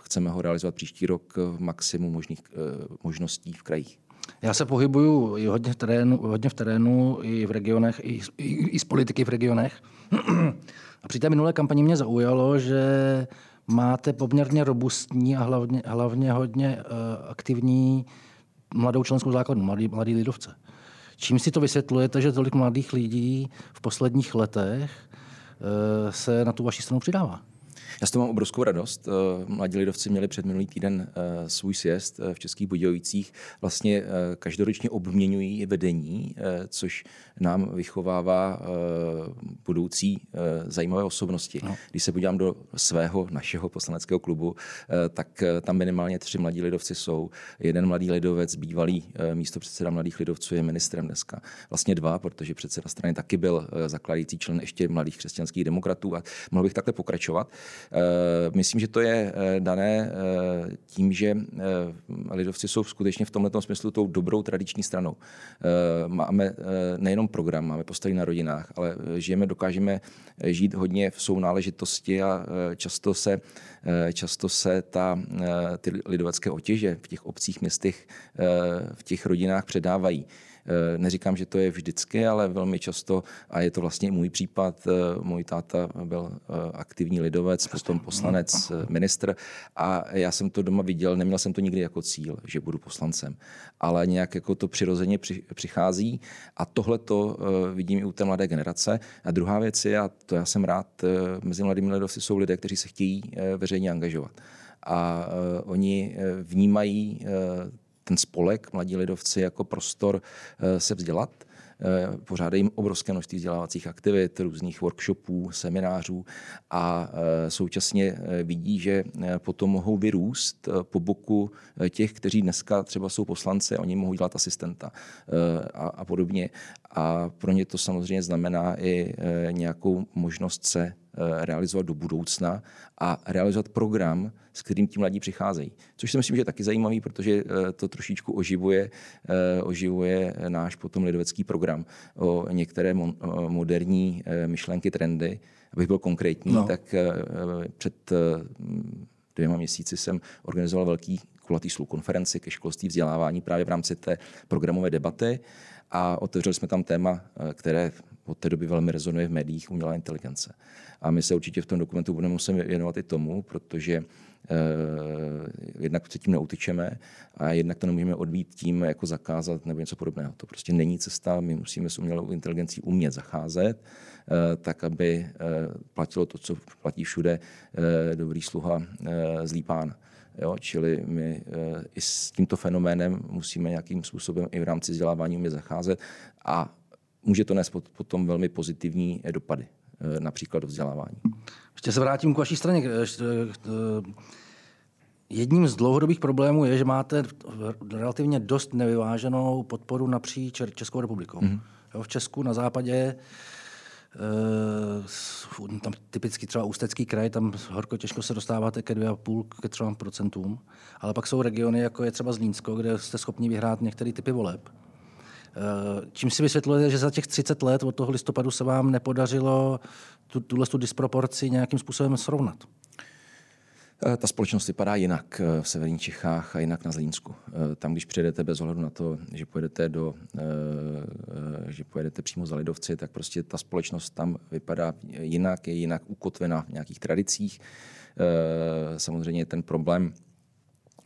chceme 0.04 0.30
ho 0.30 0.42
realizovat 0.42 0.76
příští 0.76 1.06
rok 1.06 1.38
v 1.38 1.60
maximu 1.60 2.12
možných 2.12 2.40
možností 3.04 3.54
v 3.54 3.64
krajích. 3.64 4.00
Já 4.42 4.54
se 4.54 4.66
pohybuju 4.66 5.38
i 5.38 5.46
hodně 5.46 5.74
v 5.74 5.76
terénu, 5.76 6.18
hodně 6.18 6.50
v 6.50 6.54
terénu 6.54 7.20
i 7.22 7.46
v 7.46 7.52
regionech, 7.52 8.02
i, 8.04 8.22
i, 8.38 8.70
i 8.70 8.80
z 8.80 8.84
politiky 8.84 9.26
v 9.26 9.30
regionech. 9.30 9.82
A 11.04 11.08
při 11.08 11.20
té 11.20 11.30
minulé 11.30 11.54
kampani 11.54 11.84
mě 11.84 11.98
zaujalo, 11.98 12.60
že 12.60 12.84
máte 13.68 14.14
poměrně 14.14 14.64
robustní 14.64 15.36
a 15.36 15.44
hlavně, 15.44 15.84
hlavně 15.86 16.32
hodně 16.32 16.78
uh, 16.78 17.30
aktivní 17.30 18.06
mladou 18.76 19.04
členskou 19.04 19.32
základnu, 19.32 19.64
mladý, 19.64 19.88
mladý 19.88 20.16
lidovce. 20.16 20.56
Čím 21.18 21.40
si 21.40 21.52
to 21.52 21.60
vysvětlujete, 21.60 22.22
že 22.22 22.32
tolik 22.32 22.56
mladých 22.56 22.94
lidí 22.94 23.50
v 23.74 23.82
posledních 23.82 24.36
letech 24.36 24.92
uh, 24.92 26.12
se 26.12 26.46
na 26.46 26.54
tu 26.54 26.64
vaši 26.64 26.82
stranu 26.82 27.00
přidává? 27.00 27.42
Já 28.02 28.08
z 28.08 28.12
toho 28.12 28.26
mám 28.26 28.32
obrovskou 28.32 28.64
radost. 28.64 29.08
Eh, 29.08 29.46
mladí 29.48 29.78
lidovci 29.78 30.10
měli 30.10 30.28
před 30.28 30.46
minulý 30.46 30.66
týden 30.66 31.08
eh, 31.08 31.50
svůj 31.50 31.74
sjezd 31.74 32.20
eh, 32.20 32.34
v 32.34 32.40
Českých 32.40 32.68
Budějovicích. 32.68 33.34
Vlastně 33.62 34.04
každoročně 34.40 34.90
obměňují 34.90 35.66
vedení, 35.66 36.36
což 36.68 37.04
nám 37.40 37.76
vychovává 37.76 38.62
budoucí 39.66 40.22
zajímavé 40.66 41.04
osobnosti. 41.04 41.60
No. 41.64 41.76
Když 41.92 42.04
se 42.04 42.12
podívám 42.12 42.38
do 42.38 42.56
svého, 42.76 43.28
našeho 43.32 43.70
poslaneckého 43.70 44.20
klubu, 44.20 44.56
tak 45.14 45.44
tam 45.62 45.78
minimálně 45.78 46.20
tři 46.20 46.38
mladí 46.38 46.62
lidovci 46.62 46.96
jsou. 46.96 47.30
Jeden 47.60 47.88
mladý 47.88 48.12
lidovec, 48.12 48.56
bývalý 48.56 49.04
místo 49.34 49.60
předseda 49.60 49.90
mladých 49.90 50.20
lidovců, 50.20 50.56
je 50.56 50.64
ministrem 50.64 51.08
dneska. 51.08 51.42
Vlastně 51.70 51.96
dva, 51.96 52.20
protože 52.20 52.54
předseda 52.54 52.90
strany 52.90 53.14
taky 53.14 53.38
byl 53.38 53.68
zakládající 53.88 54.38
člen 54.38 54.60
ještě 54.60 54.88
mladých 54.88 55.18
křesťanských 55.18 55.64
demokratů 55.64 56.16
a 56.16 56.24
mohl 56.52 56.64
bych 56.64 56.74
takhle 56.74 56.94
pokračovat. 56.94 57.52
Eh, 57.92 58.52
myslím, 58.56 58.80
že 58.80 58.88
to 58.88 59.00
je 59.00 59.34
eh, 59.36 59.60
dané 59.60 60.12
eh, 60.12 60.78
tím, 60.86 61.14
že 61.14 61.38
lidovci 62.32 62.68
jsou 62.68 62.84
skutečně 62.84 63.26
v 63.26 63.32
tomto 63.32 63.62
smyslu 63.62 63.92
tou 63.92 64.08
dobrou 64.08 64.44
tradiční 64.44 64.84
stranou. 64.84 65.16
Máme 66.08 66.54
nejenom 66.98 67.28
program, 67.28 67.66
máme 67.66 67.84
postavy 67.84 68.16
na 68.16 68.26
rodinách, 68.26 68.74
ale 68.76 68.96
žijeme, 69.18 69.46
dokážeme 69.46 70.02
žít 70.44 70.74
hodně 70.74 71.12
v 71.12 71.22
sounáležitosti 71.22 72.22
a 72.24 72.46
často 72.76 73.14
se, 73.14 73.42
často 74.14 74.50
se 74.50 74.82
ta, 74.82 75.20
ty 75.78 75.92
lidovecké 76.06 76.52
otěže 76.52 76.98
v 77.02 77.08
těch 77.08 77.26
obcích, 77.26 77.62
městech, 77.62 78.08
v 78.94 79.04
těch 79.04 79.26
rodinách 79.26 79.66
předávají. 79.66 80.26
Neříkám, 80.98 81.38
že 81.38 81.46
to 81.46 81.58
je 81.58 81.72
vždycky, 81.72 82.28
ale 82.28 82.48
velmi 82.48 82.80
často, 82.80 83.24
a 83.50 83.62
je 83.62 83.72
to 83.72 83.82
vlastně 83.82 84.12
můj 84.12 84.30
případ, 84.30 84.88
můj 85.22 85.44
táta 85.44 85.90
byl 86.04 86.40
aktivní 86.74 87.22
lidovec, 87.22 87.68
potom 87.68 88.00
poslanec, 88.00 88.72
ministr 88.90 89.36
a 89.76 90.18
já 90.18 90.32
jsem 90.32 90.50
to 90.50 90.62
doma 90.62 90.84
viděl, 90.84 91.16
neměl 91.16 91.38
jsem 91.38 91.54
to 91.54 91.62
nikdy 91.62 91.80
jako 91.80 92.02
cíl, 92.02 92.38
že 92.48 92.60
budu 92.60 92.78
poslancem, 92.78 93.36
ale 93.80 94.08
nějak 94.08 94.36
jako 94.36 94.56
to 94.56 94.68
přirozeně 94.68 95.20
přichází 95.54 96.22
a 96.58 96.66
tohle 96.66 96.98
to 96.98 97.38
vidím 97.74 98.00
i 98.00 98.06
u 98.06 98.12
té 98.12 98.24
mladé 98.26 98.48
generace. 98.48 99.00
A 99.24 99.32
druhá 99.32 99.60
věc 99.60 99.86
je, 99.86 100.00
a 100.00 100.10
to 100.26 100.36
já 100.36 100.46
jsem 100.46 100.64
rád, 100.64 100.88
mezi 101.44 101.64
mladými 101.64 101.94
lidovci 101.94 102.22
jsou 102.22 102.38
lidé, 102.38 102.58
kteří 102.58 102.76
se 102.76 102.88
chtějí 102.88 103.22
veřejně 103.58 103.92
angažovat 103.92 104.32
a 104.86 105.28
oni 105.64 106.16
eh, 106.18 106.44
vnímají 106.44 107.26
ten 108.04 108.18
spolek 108.18 108.74
Mladí 108.74 108.98
lidovci 108.98 109.42
jako 109.42 109.64
prostor 109.64 110.16
uh, 110.16 110.78
se 110.78 110.96
vzdělat. 110.96 111.30
Pořádají 112.24 112.60
jim 112.60 112.72
obrovské 112.76 113.12
množství 113.12 113.38
vzdělávacích 113.38 113.88
aktivit, 113.88 114.40
různých 114.40 114.82
workshopů, 114.82 115.52
seminářů 115.52 116.26
a 116.72 117.10
současně 117.48 118.18
vidí, 118.44 118.80
že 118.80 119.04
potom 119.38 119.70
mohou 119.70 119.98
vyrůst 119.98 120.70
po 120.82 121.00
boku 121.00 121.52
těch, 121.90 122.14
kteří 122.14 122.42
dneska 122.42 122.84
třeba 122.84 123.10
jsou 123.10 123.26
poslanci, 123.26 123.78
oni 123.78 123.96
mohou 123.96 124.14
dělat 124.14 124.36
asistenta 124.36 124.92
a, 125.74 125.88
a 125.88 126.06
podobně. 126.06 126.50
A 126.92 127.30
pro 127.30 127.52
ně 127.52 127.66
to 127.66 127.78
samozřejmě 127.78 128.24
znamená 128.24 128.82
i 128.82 129.14
nějakou 129.52 130.06
možnost 130.16 130.66
se 130.66 130.94
Eh, 130.94 131.03
realizovat 131.42 131.86
do 131.86 131.94
budoucna 131.94 132.64
a 133.02 133.18
realizovat 133.28 133.70
program, 133.70 134.32
s 134.54 134.62
kterým 134.62 134.88
ti 134.88 135.00
mladí 135.00 135.20
přicházejí. 135.20 135.72
Což 135.96 136.12
si 136.12 136.18
myslím, 136.18 136.36
že 136.36 136.42
je 136.42 136.46
taky 136.46 136.64
zajímavý, 136.64 137.02
protože 137.02 137.32
eh, 137.32 137.72
to 137.72 137.88
trošičku 137.88 138.34
oživuje, 138.34 138.90
eh, 139.30 139.62
oživuje 139.62 140.34
náš 140.48 140.76
potom 140.76 141.04
lidovecký 141.04 141.44
program 141.44 141.86
o 142.16 142.46
některé 142.52 142.94
moderní 143.48 144.24
myšlenky, 144.46 144.92
trendy. 144.92 145.40
Abych 145.74 145.88
byl 145.88 146.00
konkrétní, 146.00 146.54
no. 146.54 146.64
tak 146.64 146.96
před 147.78 148.12
dvěma 149.36 149.58
měsíci 149.58 149.98
jsem 149.98 150.22
organizoval 150.44 150.86
velký 150.86 151.20
kulatý 151.46 151.70
stůl 151.70 151.86
konferenci 151.86 152.40
ke 152.40 152.52
školství 152.52 152.88
vzdělávání 152.88 153.42
právě 153.42 153.66
v 153.66 153.70
rámci 153.70 153.96
té 153.96 154.18
programové 154.48 154.90
debaty 154.90 155.40
a 155.92 156.22
otevřeli 156.22 156.54
jsme 156.54 156.68
tam 156.68 156.84
téma, 156.84 157.22
které 157.54 157.92
od 158.26 158.38
té 158.38 158.50
doby 158.50 158.68
velmi 158.68 158.92
rezonuje 158.92 159.28
v 159.28 159.32
médiích, 159.32 159.72
umělá 159.72 159.96
inteligence. 159.96 160.54
A 161.02 161.12
my 161.12 161.22
se 161.22 161.36
určitě 161.36 161.62
v 161.62 161.66
tom 161.66 161.80
dokumentu 161.80 162.14
budeme 162.14 162.32
muset 162.32 162.54
věnovat 162.54 162.98
i 162.98 163.04
tomu, 163.04 163.42
protože 163.42 163.94
eh, 163.94 164.56
jednak 165.80 166.12
se 166.12 166.20
tím 166.20 166.34
neutečeme 166.34 167.00
a 167.38 167.52
jednak 167.52 167.78
to 167.78 167.88
nemůžeme 167.88 168.16
odbít 168.16 168.56
tím, 168.56 168.84
jako 168.84 169.06
zakázat 169.06 169.66
nebo 169.66 169.80
něco 169.80 169.96
podobného. 169.96 170.34
To 170.38 170.48
prostě 170.48 170.74
není 170.74 171.00
cesta, 171.00 171.42
my 171.42 171.56
musíme 171.56 171.90
s 171.90 172.00
umělou 172.00 172.32
inteligencí 172.32 172.82
umět 172.82 173.12
zacházet, 173.12 173.84
eh, 173.84 174.56
tak 174.56 174.84
aby 174.84 175.28
eh, 175.28 175.36
platilo 175.94 176.26
to, 176.26 176.38
co 176.38 176.58
platí 176.82 177.04
všude, 177.04 177.40
eh, 178.12 178.16
dobrý 178.16 178.42
sluha, 178.42 178.84
eh, 179.06 179.48
zlý 179.48 179.64
pán. 179.64 179.96
Jo, 180.38 180.56
čili 180.60 181.04
my 181.06 181.44
eh, 181.46 181.84
i 181.96 182.02
s 182.02 182.32
tímto 182.32 182.56
fenoménem 182.56 183.22
musíme 183.30 183.70
nějakým 183.70 184.04
způsobem 184.04 184.48
i 184.52 184.60
v 184.60 184.64
rámci 184.64 184.92
vzdělávání 184.92 185.38
umět 185.38 185.50
zacházet 185.50 186.00
a 186.46 186.76
může 187.24 187.46
to 187.46 187.54
nést 187.54 187.74
potom 187.98 188.28
velmi 188.28 188.50
pozitivní 188.50 189.22
dopady, 189.32 189.68
eh, 190.02 190.20
například 190.20 190.60
do 190.60 190.68
vzdělávání. 190.68 191.18
Ještě 191.74 191.92
se 191.92 192.00
vrátím 192.00 192.34
k 192.34 192.38
vaší 192.38 192.56
straně. 192.56 192.84
Eh, 192.86 193.06
eh, 193.26 194.12
jedním 195.30 195.68
z 195.68 195.76
dlouhodobých 195.76 196.20
problémů 196.20 196.66
je, 196.66 196.78
že 196.78 196.86
máte 196.86 197.24
relativně 197.92 198.40
dost 198.40 198.74
nevyváženou 198.74 199.64
podporu 199.64 200.08
napříč 200.08 200.62
Českou 200.76 201.02
republikou. 201.02 201.40
Mm-hmm. 201.40 201.60
v 202.02 202.08
Česku 202.08 202.44
na 202.44 202.54
západě 202.54 203.16
tam 205.82 205.94
typicky 206.10 206.48
třeba 206.48 206.64
Ústecký 206.64 207.06
kraj, 207.06 207.30
tam 207.30 207.54
horko 207.70 207.98
těžko 207.98 208.22
se 208.22 208.34
dostáváte 208.34 208.82
ke 208.82 208.96
2,5 208.96 209.44
ke 209.62 209.70
3 209.70 209.84
procentům, 209.98 210.60
ale 211.02 211.14
pak 211.14 211.28
jsou 211.28 211.42
regiony, 211.42 211.80
jako 211.80 212.04
je 212.04 212.12
třeba 212.12 212.32
Zlínsko, 212.32 212.76
kde 212.76 213.00
jste 213.00 213.18
schopni 213.18 213.50
vyhrát 213.50 213.82
některé 213.82 214.14
typy 214.14 214.32
voleb. 214.32 214.70
Eh, 215.56 216.06
čím 216.12 216.30
si 216.30 216.44
vysvětlujete, 216.44 216.90
že 216.90 216.98
za 216.98 217.12
těch 217.12 217.28
30 217.28 217.64
let 217.64 217.84
od 217.84 217.92
toho 217.92 218.12
listopadu 218.12 218.52
se 218.52 218.64
vám 218.64 218.92
nepodařilo 218.92 219.80
tu, 220.28 220.40
tuhle 220.40 220.66
tu 220.66 220.78
disproporci 220.78 221.50
nějakým 221.50 221.80
způsobem 221.80 222.18
srovnat? 222.18 222.64
Eh, 224.06 224.18
ta 224.18 224.28
společnost 224.28 224.68
vypadá 224.68 224.96
jinak 224.96 225.42
eh, 225.42 225.62
v 225.62 225.68
severních 225.68 226.02
Čechách 226.02 226.56
a 226.56 226.60
jinak 226.60 226.86
na 226.86 226.92
Zlínsku. 226.92 227.36
Tam, 227.80 227.92
když 227.92 228.06
přijedete 228.06 228.44
bez 228.44 228.62
ohledu 228.62 228.82
na 228.82 228.90
to, 228.90 229.18
že 229.34 229.46
pojedete, 229.46 229.90
do, 229.90 230.14
že 231.68 231.84
pojedete 231.84 232.22
přímo 232.22 232.46
za 232.46 232.56
lidovci, 232.56 232.96
tak 232.96 233.12
prostě 233.12 233.44
ta 233.44 233.58
společnost 233.58 234.10
tam 234.10 234.38
vypadá 234.52 234.94
jinak, 235.20 235.68
je 235.68 235.74
jinak 235.74 236.02
ukotvená 236.08 236.62
v 236.62 236.70
nějakých 236.70 237.00
tradicích. 237.00 237.60
Samozřejmě 238.98 239.46
ten 239.46 239.64
problém 239.64 240.14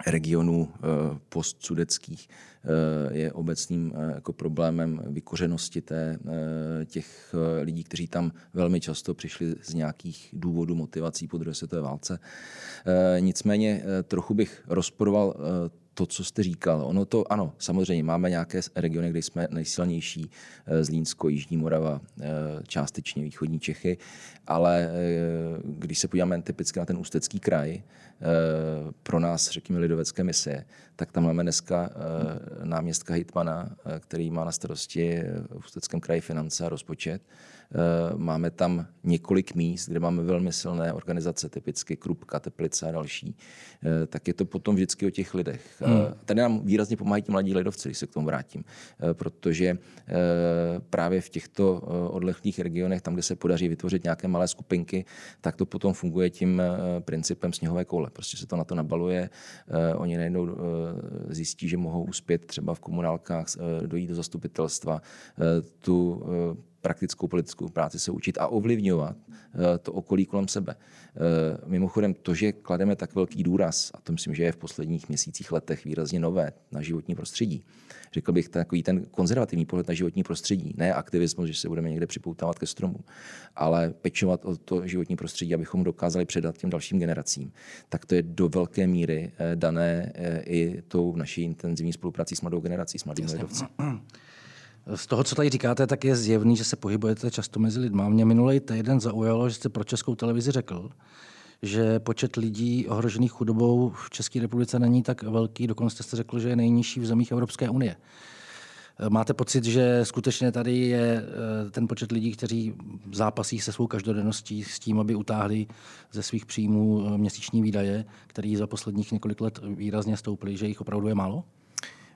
regionů 0.06 0.74
postsudeckých 1.30 2.30
Eh, 2.68 3.18
je 3.18 3.34
obecným 3.34 3.94
eh, 3.96 4.14
jako 4.16 4.34
problémem 4.34 5.02
vykořenosti 5.08 5.82
té, 5.82 6.20
eh, 6.28 6.86
těch 6.86 7.36
lidí, 7.62 7.84
kteří 7.84 8.08
tam 8.08 8.32
velmi 8.54 8.80
často 8.80 9.14
přišli 9.14 9.56
z 9.62 9.74
nějakých 9.74 10.30
důvodů 10.34 10.76
motivací 10.76 11.28
po 11.28 11.38
druhé 11.38 11.54
světové 11.54 11.82
válce. 11.82 12.20
Nicméně 13.20 13.84
trochu 14.04 14.34
bych 14.34 14.64
rozporoval 14.68 15.36
to, 15.98 16.06
co 16.06 16.24
jste 16.24 16.44
říkal. 16.44 16.82
Ono 16.86 17.06
to, 17.06 17.32
ano, 17.32 17.54
samozřejmě 17.58 18.04
máme 18.04 18.30
nějaké 18.30 18.60
regiony, 18.76 19.10
kde 19.10 19.20
jsme 19.20 19.48
nejsilnější, 19.52 20.32
Zlínsko, 20.82 21.30
Jižní 21.30 21.58
Morava, 21.58 22.02
částečně 22.68 23.24
východní 23.24 23.60
Čechy, 23.60 23.98
ale 24.48 24.92
když 25.64 26.00
se 26.00 26.08
podíváme 26.08 26.42
typicky 26.42 26.80
na 26.80 26.86
ten 26.86 26.98
ústecký 26.98 27.40
kraj, 27.40 27.82
pro 29.04 29.20
nás, 29.20 29.50
řekněme, 29.50 29.80
lidovecké 29.80 30.24
misie, 30.24 30.66
tak 30.96 31.12
tam 31.12 31.24
máme 31.24 31.44
dneska 31.44 31.90
náměstka 32.64 33.14
Hitmana, 33.14 33.76
který 34.00 34.32
má 34.32 34.46
na 34.46 34.52
starosti 34.52 35.24
v 35.60 35.66
Ústeckém 35.66 36.00
kraji 36.00 36.22
finance 36.22 36.66
a 36.66 36.70
rozpočet. 36.70 37.22
Eh, 37.72 38.18
máme 38.18 38.52
tam 38.52 38.88
několik 39.04 39.56
míst, 39.56 39.90
kde 39.90 40.00
máme 40.00 40.24
velmi 40.24 40.54
silné 40.54 40.94
organizace, 40.94 41.50
typicky 41.50 41.96
Krupka, 41.96 42.40
Teplice 42.40 42.90
a 42.90 42.92
další. 42.92 43.36
Eh, 43.84 44.08
tak 44.08 44.28
je 44.28 44.34
to 44.34 44.46
potom 44.46 44.76
vždycky 44.76 45.08
o 45.08 45.10
těch 45.10 45.34
lidech. 45.34 45.82
Eh, 45.82 45.86
hmm. 45.86 46.06
Tady 46.26 46.42
nám 46.42 46.66
výrazně 46.66 46.98
pomáhají 46.98 47.24
ti 47.24 47.32
mladí 47.32 47.54
lidovci, 47.54 47.90
když 47.90 47.98
se 47.98 48.08
k 48.08 48.14
tomu 48.14 48.26
vrátím, 48.26 48.64
protože 49.14 49.78
právě 50.90 51.22
v 51.22 51.30
těchto 51.30 51.80
odlehlých 52.12 52.60
regionech, 52.60 53.02
tam, 53.02 53.14
kde 53.14 53.24
se 53.24 53.36
podaří 53.36 53.68
vytvořit 53.68 54.04
nějaké 54.04 54.28
malé 54.28 54.48
skupinky, 54.48 55.06
tak 55.42 55.56
to 55.56 55.66
potom 55.66 55.94
funguje 55.94 56.30
tím 56.30 56.62
principem 57.00 57.54
sněhové 57.54 57.86
koule. 57.86 58.10
Prostě 58.10 58.38
se 58.38 58.48
to 58.48 58.56
na 58.56 58.64
to 58.64 58.76
nabaluje, 58.76 59.30
oni 59.96 60.18
najednou 60.18 60.48
zjistí, 61.30 61.68
že 61.70 61.78
mohou 61.78 62.04
uspět 62.04 62.46
třeba 62.46 62.74
v 62.74 62.80
komunálkách, 62.80 63.48
dojít 63.86 64.08
do 64.08 64.16
zastupitelstva, 64.16 65.02
tu 65.80 66.24
praktickou 66.82 67.28
politickou 67.28 67.70
práci 67.70 68.00
se 68.00 68.12
učit 68.12 68.38
a 68.38 68.48
ovlivňovat 68.48 69.18
eh, 69.30 69.78
to 69.78 69.94
okolí 69.94 70.26
kolem 70.26 70.48
sebe. 70.48 70.76
Eh, 70.76 71.58
mimochodem, 71.66 72.14
to, 72.14 72.34
že 72.34 72.52
klademe 72.52 72.96
tak 72.96 73.16
velký 73.16 73.44
důraz, 73.44 73.92
a 73.94 74.02
to 74.02 74.12
myslím, 74.12 74.36
že 74.36 74.44
je 74.44 74.52
v 74.52 74.58
posledních 74.58 75.10
měsících, 75.10 75.52
letech 75.52 75.86
výrazně 75.86 76.20
nové 76.20 76.52
na 76.72 76.82
životní 76.82 77.16
prostředí, 77.16 77.64
řekl 78.14 78.32
bych 78.32 78.50
takový 78.50 78.84
ten 78.84 79.06
konzervativní 79.06 79.66
pohled 79.66 79.88
na 79.88 79.94
životní 79.94 80.24
prostředí, 80.24 80.74
ne 80.78 80.94
aktivismus, 80.94 81.48
že 81.48 81.54
se 81.54 81.70
budeme 81.70 81.90
někde 81.90 82.08
připoutávat 82.08 82.60
ke 82.60 82.66
stromům, 82.66 83.04
ale 83.56 83.94
pečovat 84.02 84.46
o 84.46 84.58
to 84.58 84.88
životní 84.88 85.16
prostředí, 85.16 85.54
abychom 85.54 85.84
dokázali 85.84 86.26
předat 86.26 86.58
těm 86.58 86.70
dalším 86.70 87.00
generacím, 87.00 87.52
tak 87.90 88.06
to 88.06 88.16
je 88.16 88.22
do 88.22 88.50
velké 88.50 88.88
míry 88.88 89.32
eh, 89.38 89.56
dané 89.56 90.14
i 90.46 90.82
tou 90.88 91.16
naší 91.16 91.42
intenzivní 91.42 91.94
spoluprací 91.94 92.36
s 92.36 92.42
mladou 92.42 92.60
generací, 92.60 93.00
s 93.00 93.06
mladými 93.06 93.32
lidovci. 93.32 93.66
Z 94.96 95.08
toho, 95.08 95.24
co 95.24 95.36
tady 95.36 95.50
říkáte, 95.50 95.88
tak 95.88 96.06
je 96.06 96.16
zjevný, 96.16 96.58
že 96.58 96.64
se 96.64 96.76
pohybujete 96.76 97.32
často 97.32 97.60
mezi 97.60 97.80
lidmi. 97.80 98.04
Mě 98.08 98.26
minulý 98.26 98.60
týden 98.60 99.00
zaujalo, 99.00 99.50
že 99.50 99.56
jste 99.56 99.70
pro 99.70 99.84
českou 99.84 100.16
televizi 100.16 100.52
řekl, 100.52 100.90
že 101.62 102.00
počet 102.00 102.36
lidí 102.36 102.88
ohrožených 102.88 103.32
chudobou 103.32 103.90
v 103.90 104.10
České 104.10 104.42
republice 104.42 104.80
není 104.80 105.04
tak 105.04 105.24
velký, 105.24 105.68
dokonce 105.68 106.04
jste 106.04 106.18
řekl, 106.18 106.40
že 106.40 106.50
je 106.50 106.56
nejnižší 106.56 107.00
v 107.00 107.06
zemích 107.06 107.32
Evropské 107.32 107.70
unie. 107.70 107.96
Máte 109.10 109.34
pocit, 109.34 109.64
že 109.64 110.00
skutečně 110.04 110.52
tady 110.52 110.78
je 110.78 111.24
eh, 111.68 111.72
ten 111.72 111.88
počet 111.88 112.12
lidí, 112.12 112.32
kteří 112.32 112.74
zápasí 113.14 113.60
se 113.60 113.72
svou 113.72 113.88
každodenností 113.88 114.64
s 114.64 114.80
tím, 114.80 115.00
aby 115.00 115.16
utáhli 115.16 115.68
ze 116.12 116.24
svých 116.24 116.46
příjmů 116.46 117.08
eh, 117.08 117.18
měsíční 117.18 117.62
výdaje, 117.62 118.06
které 118.28 118.54
za 118.58 118.68
posledních 118.68 119.12
několik 119.12 119.42
let 119.42 119.60
výrazně 119.64 120.18
stouply, 120.18 120.58
že 120.58 120.68
jich 120.68 120.82
opravdu 120.82 121.08
je 121.08 121.16
málo? 121.16 121.44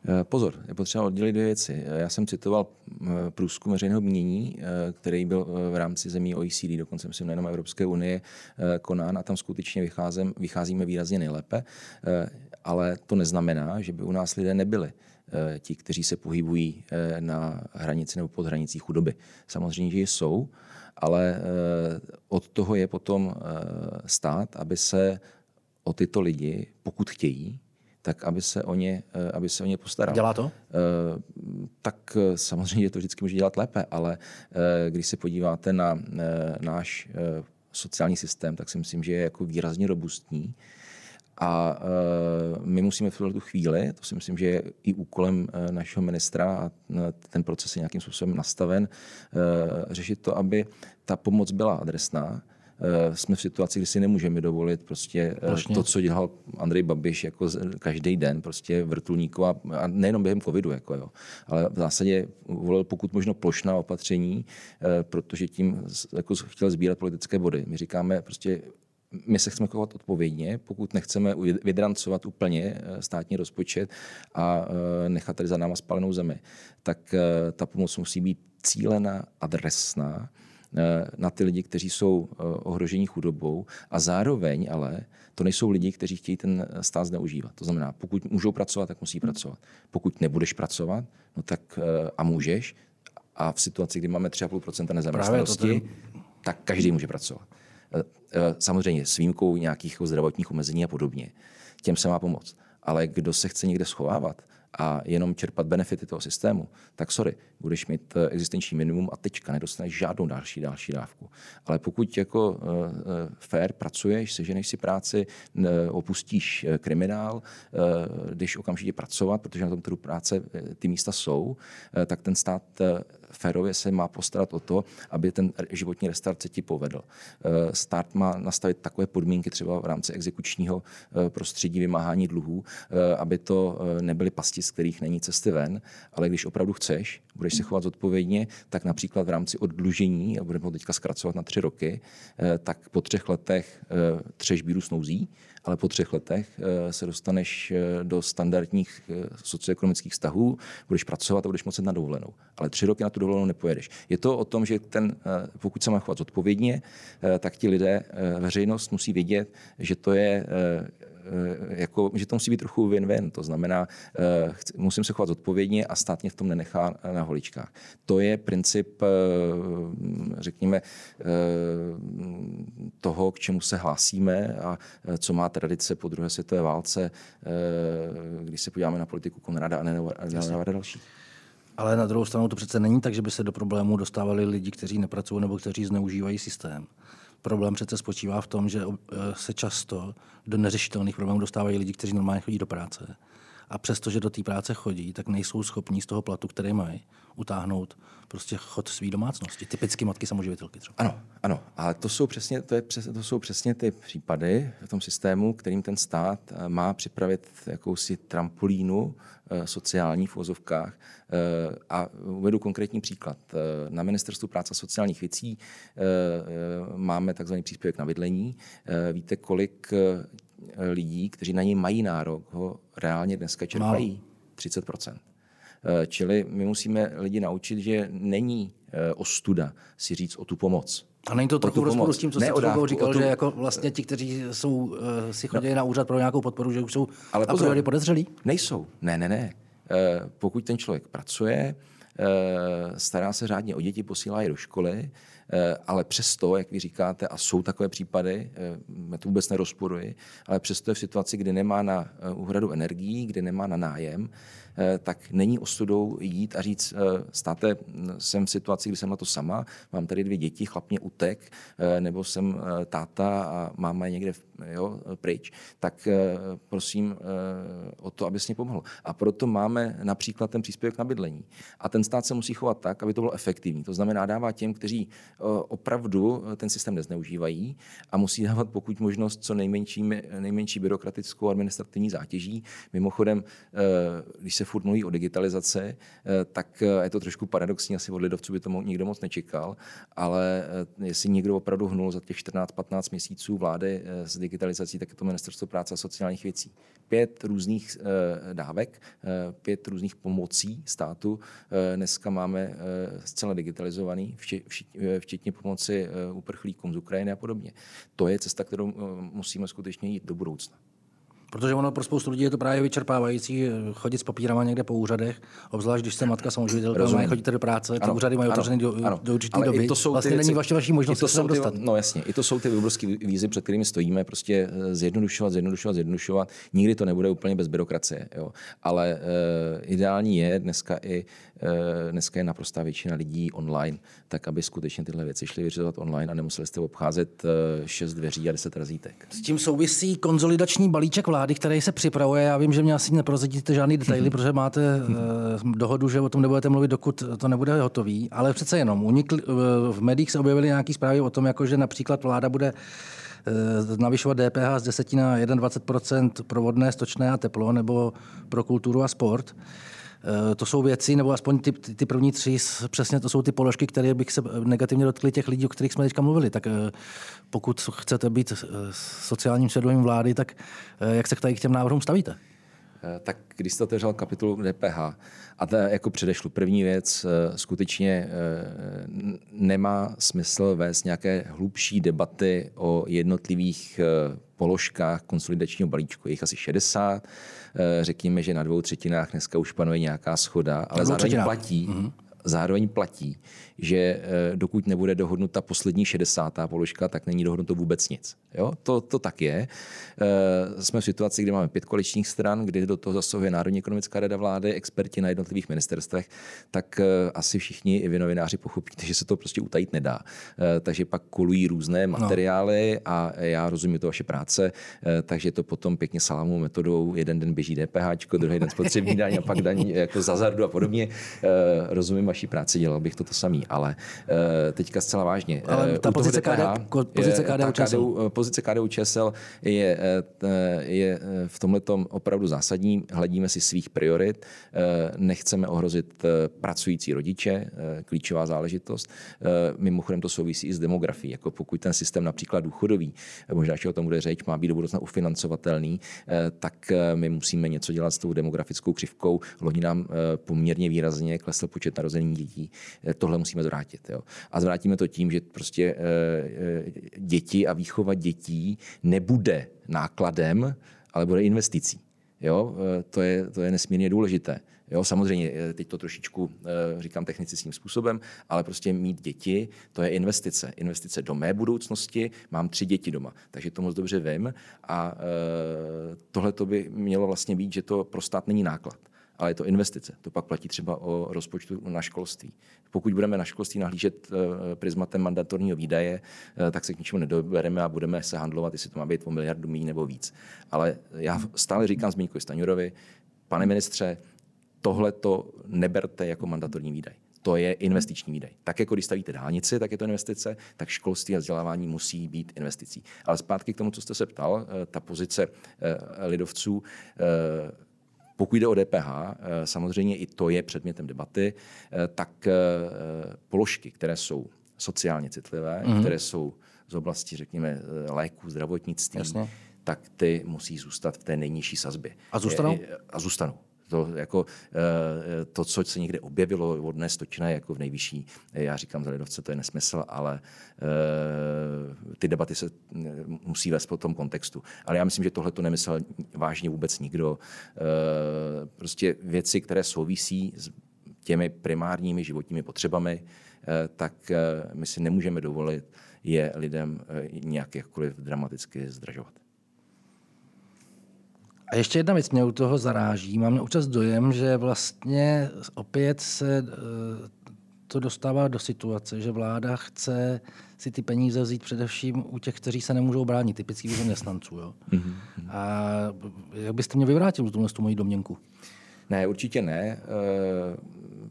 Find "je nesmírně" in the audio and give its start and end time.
463.61-464.09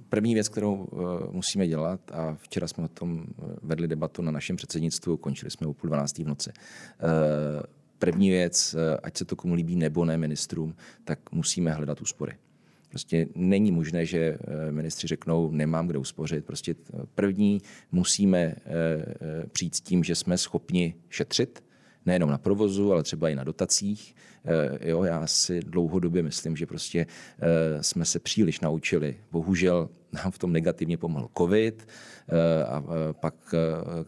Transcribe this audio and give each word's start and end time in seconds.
První 0.09 0.35
věc, 0.35 0.49
kterou 0.49 0.89
musíme 1.31 1.69
dělat, 1.69 2.01
a 2.13 2.37
včera 2.41 2.69
jsme 2.69 2.85
o 2.85 2.89
tom 2.89 3.25
vedli 3.63 3.89
debatu 3.89 4.23
na 4.23 4.31
našem 4.31 4.57
předsednictvu, 4.57 5.17
končili 5.17 5.51
jsme 5.51 5.67
o 5.67 5.73
půl 5.73 5.89
dvanáctý 5.89 6.25
v 6.25 6.29
noci. 6.29 6.51
První 8.01 8.31
věc, 8.31 8.77
ať 9.03 9.17
se 9.17 9.25
to 9.25 9.37
komu 9.37 9.55
líbí 9.55 9.77
nebo 9.77 10.05
ne 10.05 10.19
ministrům, 10.19 10.75
tak 11.05 11.33
musíme 11.33 11.73
hledat 11.73 12.01
úspory. 12.01 12.33
Prostě 12.91 13.27
není 13.35 13.73
možné, 13.73 14.07
že 14.07 14.19
eh, 14.19 14.73
ministři 14.73 15.07
řeknou, 15.07 15.51
nemám 15.51 15.87
kde 15.87 15.99
uspořit. 15.99 16.45
Prostě 16.45 16.75
první 17.15 17.63
musíme 17.93 18.39
eh, 18.39 18.55
eh, 18.65 19.47
přijít 19.53 19.75
s 19.75 19.81
tím, 19.81 20.05
že 20.05 20.15
jsme 20.15 20.39
schopni 20.39 20.95
šetřit, 21.09 21.65
nejenom 22.07 22.31
na 22.31 22.39
provozu, 22.39 22.93
ale 22.93 23.03
třeba 23.03 23.29
i 23.29 23.35
na 23.35 23.45
dotacích. 23.45 24.15
Jo, 24.81 25.05
já 25.05 25.27
si 25.27 25.61
dlouhodobě 25.61 26.23
myslím, 26.23 26.57
že 26.57 26.67
prostě 26.67 27.07
jsme 27.81 28.05
se 28.05 28.19
příliš 28.19 28.61
naučili. 28.61 29.17
Bohužel 29.33 29.89
nám 30.13 30.31
v 30.33 30.39
tom 30.39 30.53
negativně 30.53 30.99
pomohl 30.99 31.29
covid 31.39 31.89
a 32.67 32.85
pak 33.13 33.35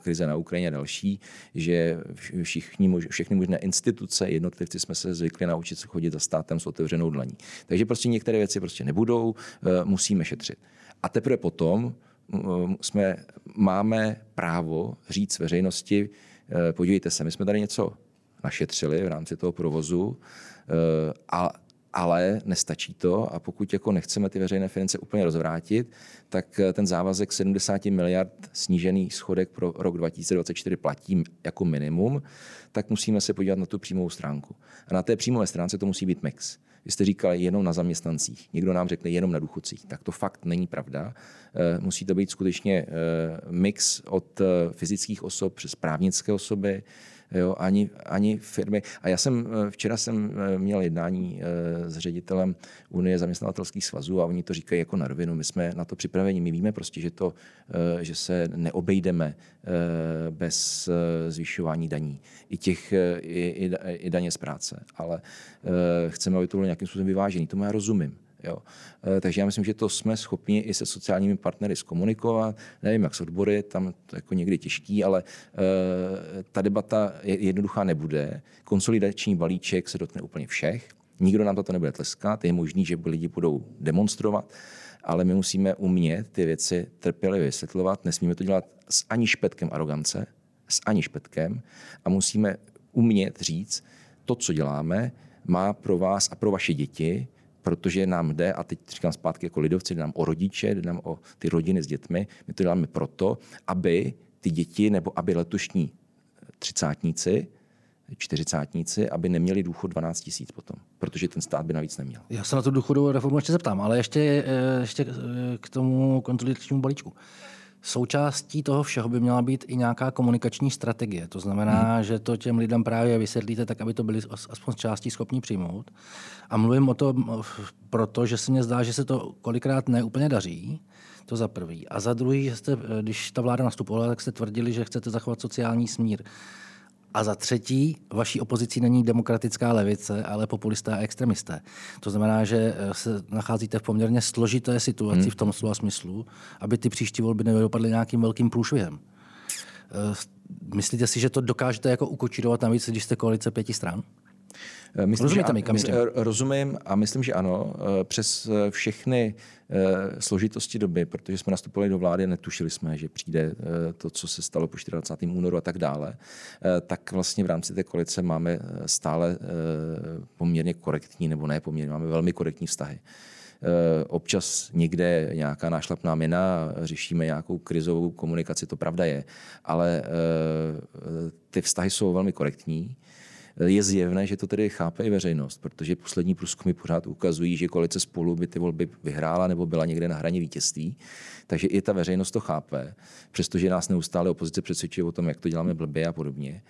krize 0.03 0.27
na 0.27 0.37
Ukrajině 0.37 0.71
další, 0.71 1.21
že 1.55 2.01
všichni, 2.43 2.95
všechny 3.09 3.37
možné 3.37 3.59
instituce, 3.59 4.31
jednotlivci 4.31 4.81
jsme 4.81 4.95
se 4.95 5.15
zvykli 5.15 5.47
naučit 5.47 5.79
se 5.79 5.87
chodit 5.87 6.13
za 6.13 6.19
státem 6.19 6.61
s 6.61 6.67
otevřenou 6.67 7.11
dlaní. 7.11 7.37
Takže 7.67 7.87
prostě 7.87 8.09
některé 8.09 8.39
věci 8.39 8.61
prostě 8.61 8.85
nebudou, 8.85 9.35
musíme 9.85 10.25
šetřit. 10.25 10.59
A 11.03 11.09
teprve 11.09 11.37
potom 11.37 11.95
jsme, 12.81 13.17
máme 13.57 14.21
právo 14.35 14.97
říct 15.09 15.39
veřejnosti, 15.39 16.11
podívejte 16.73 17.11
se, 17.11 17.25
my 17.25 17.31
jsme 17.31 17.45
tady 17.45 17.61
něco 17.61 17.93
našetřili 18.45 19.03
v 19.03 19.09
rámci 19.09 19.37
toho 19.37 19.53
provozu 19.53 20.19
a 21.33 21.53
ale 21.93 22.41
nestačí 22.45 22.95
to 22.95 23.35
a 23.35 23.41
pokud 23.41 23.73
jako 23.73 23.93
nechceme 23.93 24.29
ty 24.29 24.39
veřejné 24.39 24.69
finance 24.69 24.99
úplně 24.99 25.25
rozvrátit, 25.25 25.91
tak 26.29 26.61
eh, 26.61 26.73
ten 26.73 26.87
závazek 26.87 27.33
70 27.33 27.85
miliard 27.85 28.51
snížený 28.53 29.11
schodek 29.11 29.49
pro 29.49 29.73
rok 29.77 29.97
2024 29.97 30.77
platí 30.77 31.25
jako 31.45 31.65
minimum, 31.65 32.23
tak 32.73 32.91
musíme 32.91 33.21
se 33.21 33.35
podívat 33.35 33.59
na 33.59 33.67
tu 33.67 33.79
přímou 33.79 34.11
stránku. 34.11 34.57
A 34.89 34.95
na 34.95 35.03
té 35.03 35.17
přímové 35.17 35.47
stránce 35.47 35.79
to 35.79 35.87
musí 35.87 36.07
být 36.07 36.23
mix. 36.23 36.59
Vy 36.85 36.91
jste 36.91 37.05
říkali 37.05 37.43
jenom 37.43 37.65
na 37.65 37.73
zaměstnancích, 37.73 38.49
někdo 38.53 38.73
nám 38.73 38.89
řekne 38.89 39.11
jenom 39.11 39.33
na 39.33 39.39
důchodcích. 39.39 39.87
Tak 39.87 40.03
to 40.03 40.13
fakt 40.13 40.45
není 40.45 40.67
pravda. 40.67 41.15
Eh, 41.55 41.79
musí 41.81 42.05
to 42.05 42.15
být 42.15 42.31
skutečně 42.31 42.87
eh, 42.89 42.89
mix 43.51 44.01
od 44.01 44.41
fyzických 44.73 45.23
osob 45.23 45.55
přes 45.55 45.75
právnické 45.75 46.33
osoby, 46.33 46.83
jo, 47.35 47.55
ani, 47.59 47.91
ani 48.07 48.39
firmy. 48.39 48.83
A 49.03 49.09
já 49.09 49.17
jsem, 49.17 49.47
eh, 49.47 49.71
včera 49.71 49.97
jsem 49.97 50.33
eh, 50.55 50.59
měl 50.59 50.81
jednání 50.81 51.41
eh, 51.43 51.91
s 51.91 51.99
ředitelem 51.99 52.57
Unie 52.91 53.19
zaměstnavatelských 53.19 53.85
svazů 53.85 54.21
a 54.21 54.27
oni 54.27 54.43
to 54.43 54.55
říkají 54.55 54.79
jako 54.79 54.97
na 54.97 55.09
rovinu. 55.09 55.35
My 55.35 55.45
jsme 55.45 55.73
na 55.77 55.85
to 55.85 55.97
připraveni. 55.97 56.41
My 56.41 56.51
víme 56.51 56.73
prostě, 56.73 57.01
že, 57.01 57.11
to, 57.11 57.35
že 58.01 58.15
se 58.15 58.49
neobejdeme 58.57 59.37
bez 60.31 60.89
zvyšování 61.29 61.89
daní. 61.89 62.21
I, 62.49 62.57
těch, 62.57 62.93
i, 62.93 63.49
i, 63.49 63.71
i 63.87 64.11
daně 64.11 64.31
z 64.31 64.37
práce. 64.37 64.85
Ale 64.97 65.23
chceme, 66.09 66.39
aby 66.39 66.49
to 66.49 66.57
bylo 66.57 66.65
nějakým 66.65 66.89
způsobem 66.89 67.07
vyvážený. 67.07 67.47
To 67.47 67.57
já 67.57 67.73
rozumím. 67.73 68.22
Jo. 68.45 68.59
Eh, 69.17 69.21
takže 69.21 69.41
já 69.41 69.47
myslím, 69.47 69.65
že 69.65 69.75
to 69.75 69.89
jsme 69.89 70.17
schopni 70.17 70.59
i 70.59 70.75
se 70.75 70.87
sociálními 70.87 71.37
partnery 71.37 71.77
zkomunikovat. 71.77 72.57
Nevím, 72.83 73.03
jak 73.03 73.15
s 73.15 73.21
odbory, 73.21 73.63
tam 73.63 73.95
to 74.07 74.17
jako 74.17 74.35
někdy 74.35 74.59
těžký, 74.59 75.05
ale 75.05 75.23
eh, 75.27 76.43
ta 76.53 76.63
debata 76.63 77.13
jednoduchá 77.23 77.85
nebude. 77.85 78.43
Konsolidační 78.65 79.37
balíček 79.37 79.89
se 79.89 79.99
dotkne 79.99 80.23
úplně 80.23 80.47
všech. 80.47 80.89
Nikdo 81.21 81.45
nám 81.45 81.57
to 81.57 81.73
nebude 81.73 81.93
tleskat. 81.93 82.45
Je 82.45 82.53
možný, 82.53 82.87
že 82.87 82.97
lidi 83.05 83.29
budou 83.29 83.65
demonstrovat, 83.81 84.53
ale 85.05 85.25
my 85.25 85.35
musíme 85.35 85.75
umět 85.75 86.29
ty 86.33 86.47
věci 86.47 86.87
trpělivě 86.99 87.47
vysvětlovat. 87.47 88.05
Nesmíme 88.05 88.35
to 88.35 88.45
dělat 88.45 88.65
s 88.89 89.05
ani 89.11 89.27
špetkem 89.27 89.69
arogance, 89.73 90.27
s 90.69 90.81
ani 90.87 91.03
špetkem 91.03 91.63
a 92.05 92.09
musíme 92.09 92.57
umět 92.93 93.41
říct, 93.41 93.85
to, 94.25 94.35
co 94.35 94.53
děláme, 94.53 95.13
má 95.45 95.73
pro 95.73 95.99
vás 95.99 96.29
a 96.33 96.35
pro 96.35 96.51
vaše 96.51 96.75
děti 96.75 97.29
protože 97.63 98.07
nám 98.07 98.37
jde, 98.37 98.53
a 98.53 98.65
teď 98.65 98.79
říkám 98.89 99.13
zpátky 99.13 99.47
jako 99.47 99.61
lidovci, 99.61 99.95
jde 99.95 100.01
nám 100.01 100.13
o 100.15 100.25
rodiče, 100.25 100.75
jde 100.75 100.83
nám 100.83 101.01
o 101.05 101.19
ty 101.39 101.49
rodiny 101.49 101.83
s 101.83 101.87
dětmi, 101.87 102.27
my 102.49 102.55
to 102.55 102.63
děláme 102.63 102.87
proto, 102.87 103.39
aby 103.67 104.15
ty 104.41 104.51
děti 104.51 104.91
nebo 104.91 105.19
aby 105.19 105.35
letošní 105.35 105.93
třicátníci, 106.59 107.47
čtyřicátníci, 108.19 109.11
aby 109.11 109.29
neměli 109.29 109.63
důchod 109.63 109.87
12 109.87 110.21
tisíc 110.21 110.53
potom, 110.53 110.77
protože 110.99 111.29
ten 111.29 111.43
stát 111.43 111.67
by 111.67 111.73
navíc 111.73 111.99
neměl. 111.99 112.21
Já 112.31 112.45
se 112.45 112.57
na 112.57 112.63
tu 112.63 112.71
důchodovou 112.71 113.11
reformu 113.11 113.39
ještě 113.39 113.53
zeptám, 113.53 113.81
ale 113.81 113.97
ještě, 113.97 114.45
eh, 114.47 114.81
ještě 114.81 115.07
k 115.61 115.71
tomu 115.71 116.21
kontroličnímu 116.21 116.81
balíčku. 116.81 117.13
Součástí 117.83 118.63
toho 118.63 118.83
všeho 118.83 119.09
by 119.09 119.21
měla 119.21 119.43
být 119.43 119.65
i 119.69 119.77
nějaká 119.77 120.11
komunikační 120.11 120.71
strategie. 120.71 121.29
To 121.29 121.41
znamená, 121.41 121.95
hmm. 121.95 122.05
že 122.05 122.19
to 122.19 122.37
těm 122.37 122.59
lidem 122.59 122.85
právě 122.85 123.19
vysvětlíte 123.19 123.67
tak, 123.67 123.81
aby 123.81 123.95
to 123.95 124.05
byli 124.05 124.21
aspoň 124.51 124.75
z 124.75 124.77
částí 124.77 125.11
schopni 125.11 125.41
přijmout. 125.41 125.91
A 126.51 126.57
mluvím 126.57 126.89
o 126.89 126.95
tom 126.95 127.43
proto, 127.91 128.27
že 128.27 128.39
se 128.39 128.53
mně 128.53 128.63
zdá, 128.63 128.83
že 128.83 128.93
se 128.93 129.05
to 129.05 129.35
kolikrát 129.41 129.89
neúplně 129.89 130.29
daří. 130.29 130.81
To 131.27 131.37
za 131.37 131.49
prvý. 131.49 131.89
A 131.89 132.01
za 132.01 132.15
druhý, 132.15 132.45
že 132.45 132.57
jste, 132.57 132.77
když 133.03 133.31
ta 133.31 133.43
vláda 133.43 133.65
nastupovala, 133.65 134.07
tak 134.07 134.21
jste 134.21 134.33
tvrdili, 134.33 134.73
že 134.73 134.85
chcete 134.85 135.11
zachovat 135.11 135.41
sociální 135.41 135.89
smír. 135.89 136.23
A 137.15 137.25
za 137.25 137.35
třetí, 137.35 137.97
vaší 138.13 138.41
opozicí 138.41 138.81
není 138.81 139.03
demokratická 139.03 139.73
levice, 139.73 140.25
ale 140.25 140.47
populisté 140.47 140.93
a 140.93 140.99
extremisté. 140.99 141.61
To 142.01 142.11
znamená, 142.11 142.45
že 142.45 142.75
eh, 142.77 142.95
se 142.95 143.23
nacházíte 143.31 143.79
v 143.79 143.83
poměrně 143.83 144.21
složité 144.21 144.81
situaci 144.81 145.21
hmm. 145.21 145.31
v 145.31 145.35
tom 145.35 145.53
slova 145.53 145.75
smyslu, 145.75 146.27
aby 146.61 146.79
ty 146.79 146.89
příští 146.89 147.23
volby 147.23 147.45
nedopadly 147.45 147.89
nějakým 147.89 148.21
velkým 148.21 148.51
průšvihem. 148.51 148.99
Eh, 148.99 150.15
myslíte 150.75 151.07
si, 151.07 151.21
že 151.21 151.31
to 151.31 151.41
dokážete 151.41 151.91
jako 151.91 152.07
ukočírovat 152.07 152.63
navíc, 152.63 152.89
když 152.89 153.05
jste 153.05 153.17
koalice 153.17 153.51
pěti 153.51 153.73
stran? 153.73 154.03
Eh, 154.95 155.07
myslím, 155.07 155.25
Rozumíte 155.25 155.49
že, 155.49 155.53
mi, 155.53 155.63
kam 155.63 155.73
myslím, 155.73 155.95
Rozumím 156.15 156.79
a 156.85 156.95
myslím, 156.95 157.23
že 157.23 157.33
ano. 157.33 157.75
Eh, 157.77 158.05
přes 158.05 158.49
eh, 158.49 158.71
všechny 158.71 159.35
složitosti 160.19 160.79
doby, 160.79 161.05
protože 161.05 161.39
jsme 161.39 161.51
nastupovali 161.51 161.89
do 161.89 161.99
vlády, 161.99 162.27
netušili 162.27 162.71
jsme, 162.71 162.99
že 162.99 163.09
přijde 163.09 163.55
to, 163.97 164.11
co 164.11 164.29
se 164.29 164.43
stalo 164.43 164.69
po 164.69 164.77
24. 164.91 165.33
únoru 165.33 165.57
a 165.57 165.61
tak 165.61 165.79
dále, 165.79 166.17
tak 166.87 167.13
vlastně 167.13 167.45
v 167.45 167.47
rámci 167.47 167.75
té 167.75 167.83
koalice 167.83 168.23
máme 168.23 168.59
stále 168.87 169.39
poměrně 170.37 170.75
korektní, 170.75 171.29
nebo 171.29 171.47
ne 171.47 171.61
poměrně, 171.61 171.93
máme 171.93 172.07
velmi 172.07 172.33
korektní 172.33 172.67
vztahy 172.67 173.01
občas 174.09 174.71
někde 174.73 175.31
nějaká 175.35 175.71
nášlapná 175.71 176.15
mina, 176.15 176.75
řešíme 176.83 177.25
nějakou 177.25 177.59
krizovou 177.59 178.11
komunikaci, 178.11 178.67
to 178.67 178.77
pravda 178.77 179.05
je, 179.05 179.25
ale 179.65 180.03
ty 181.51 181.61
vztahy 181.61 181.91
jsou 181.91 182.13
velmi 182.13 182.33
korektní 182.33 182.97
je 183.61 183.83
zjevné, 183.83 184.27
že 184.27 184.37
to 184.37 184.47
tedy 184.47 184.69
chápe 184.69 185.05
i 185.05 185.11
veřejnost, 185.11 185.61
protože 185.61 185.97
poslední 185.97 186.35
průzkumy 186.35 186.73
pořád 186.73 187.07
ukazují, 187.07 187.57
že 187.57 187.69
koalice 187.69 188.01
spolu 188.01 188.37
by 188.37 188.47
ty 188.47 188.59
volby 188.59 188.89
vyhrála 189.05 189.47
nebo 189.47 189.67
byla 189.67 189.85
někde 189.85 190.09
na 190.09 190.17
hraně 190.17 190.41
vítězství. 190.41 190.97
Takže 191.47 191.67
i 191.67 191.83
ta 191.83 191.93
veřejnost 191.93 192.31
to 192.31 192.41
chápe, 192.41 192.95
přestože 193.31 193.71
nás 193.71 193.89
neustále 193.89 194.31
opozice 194.31 194.63
přesvědčuje 194.63 195.05
o 195.05 195.13
tom, 195.13 195.29
jak 195.29 195.41
to 195.41 195.49
děláme 195.49 195.75
blbě 195.75 196.07
a 196.07 196.13
podobně. 196.13 196.63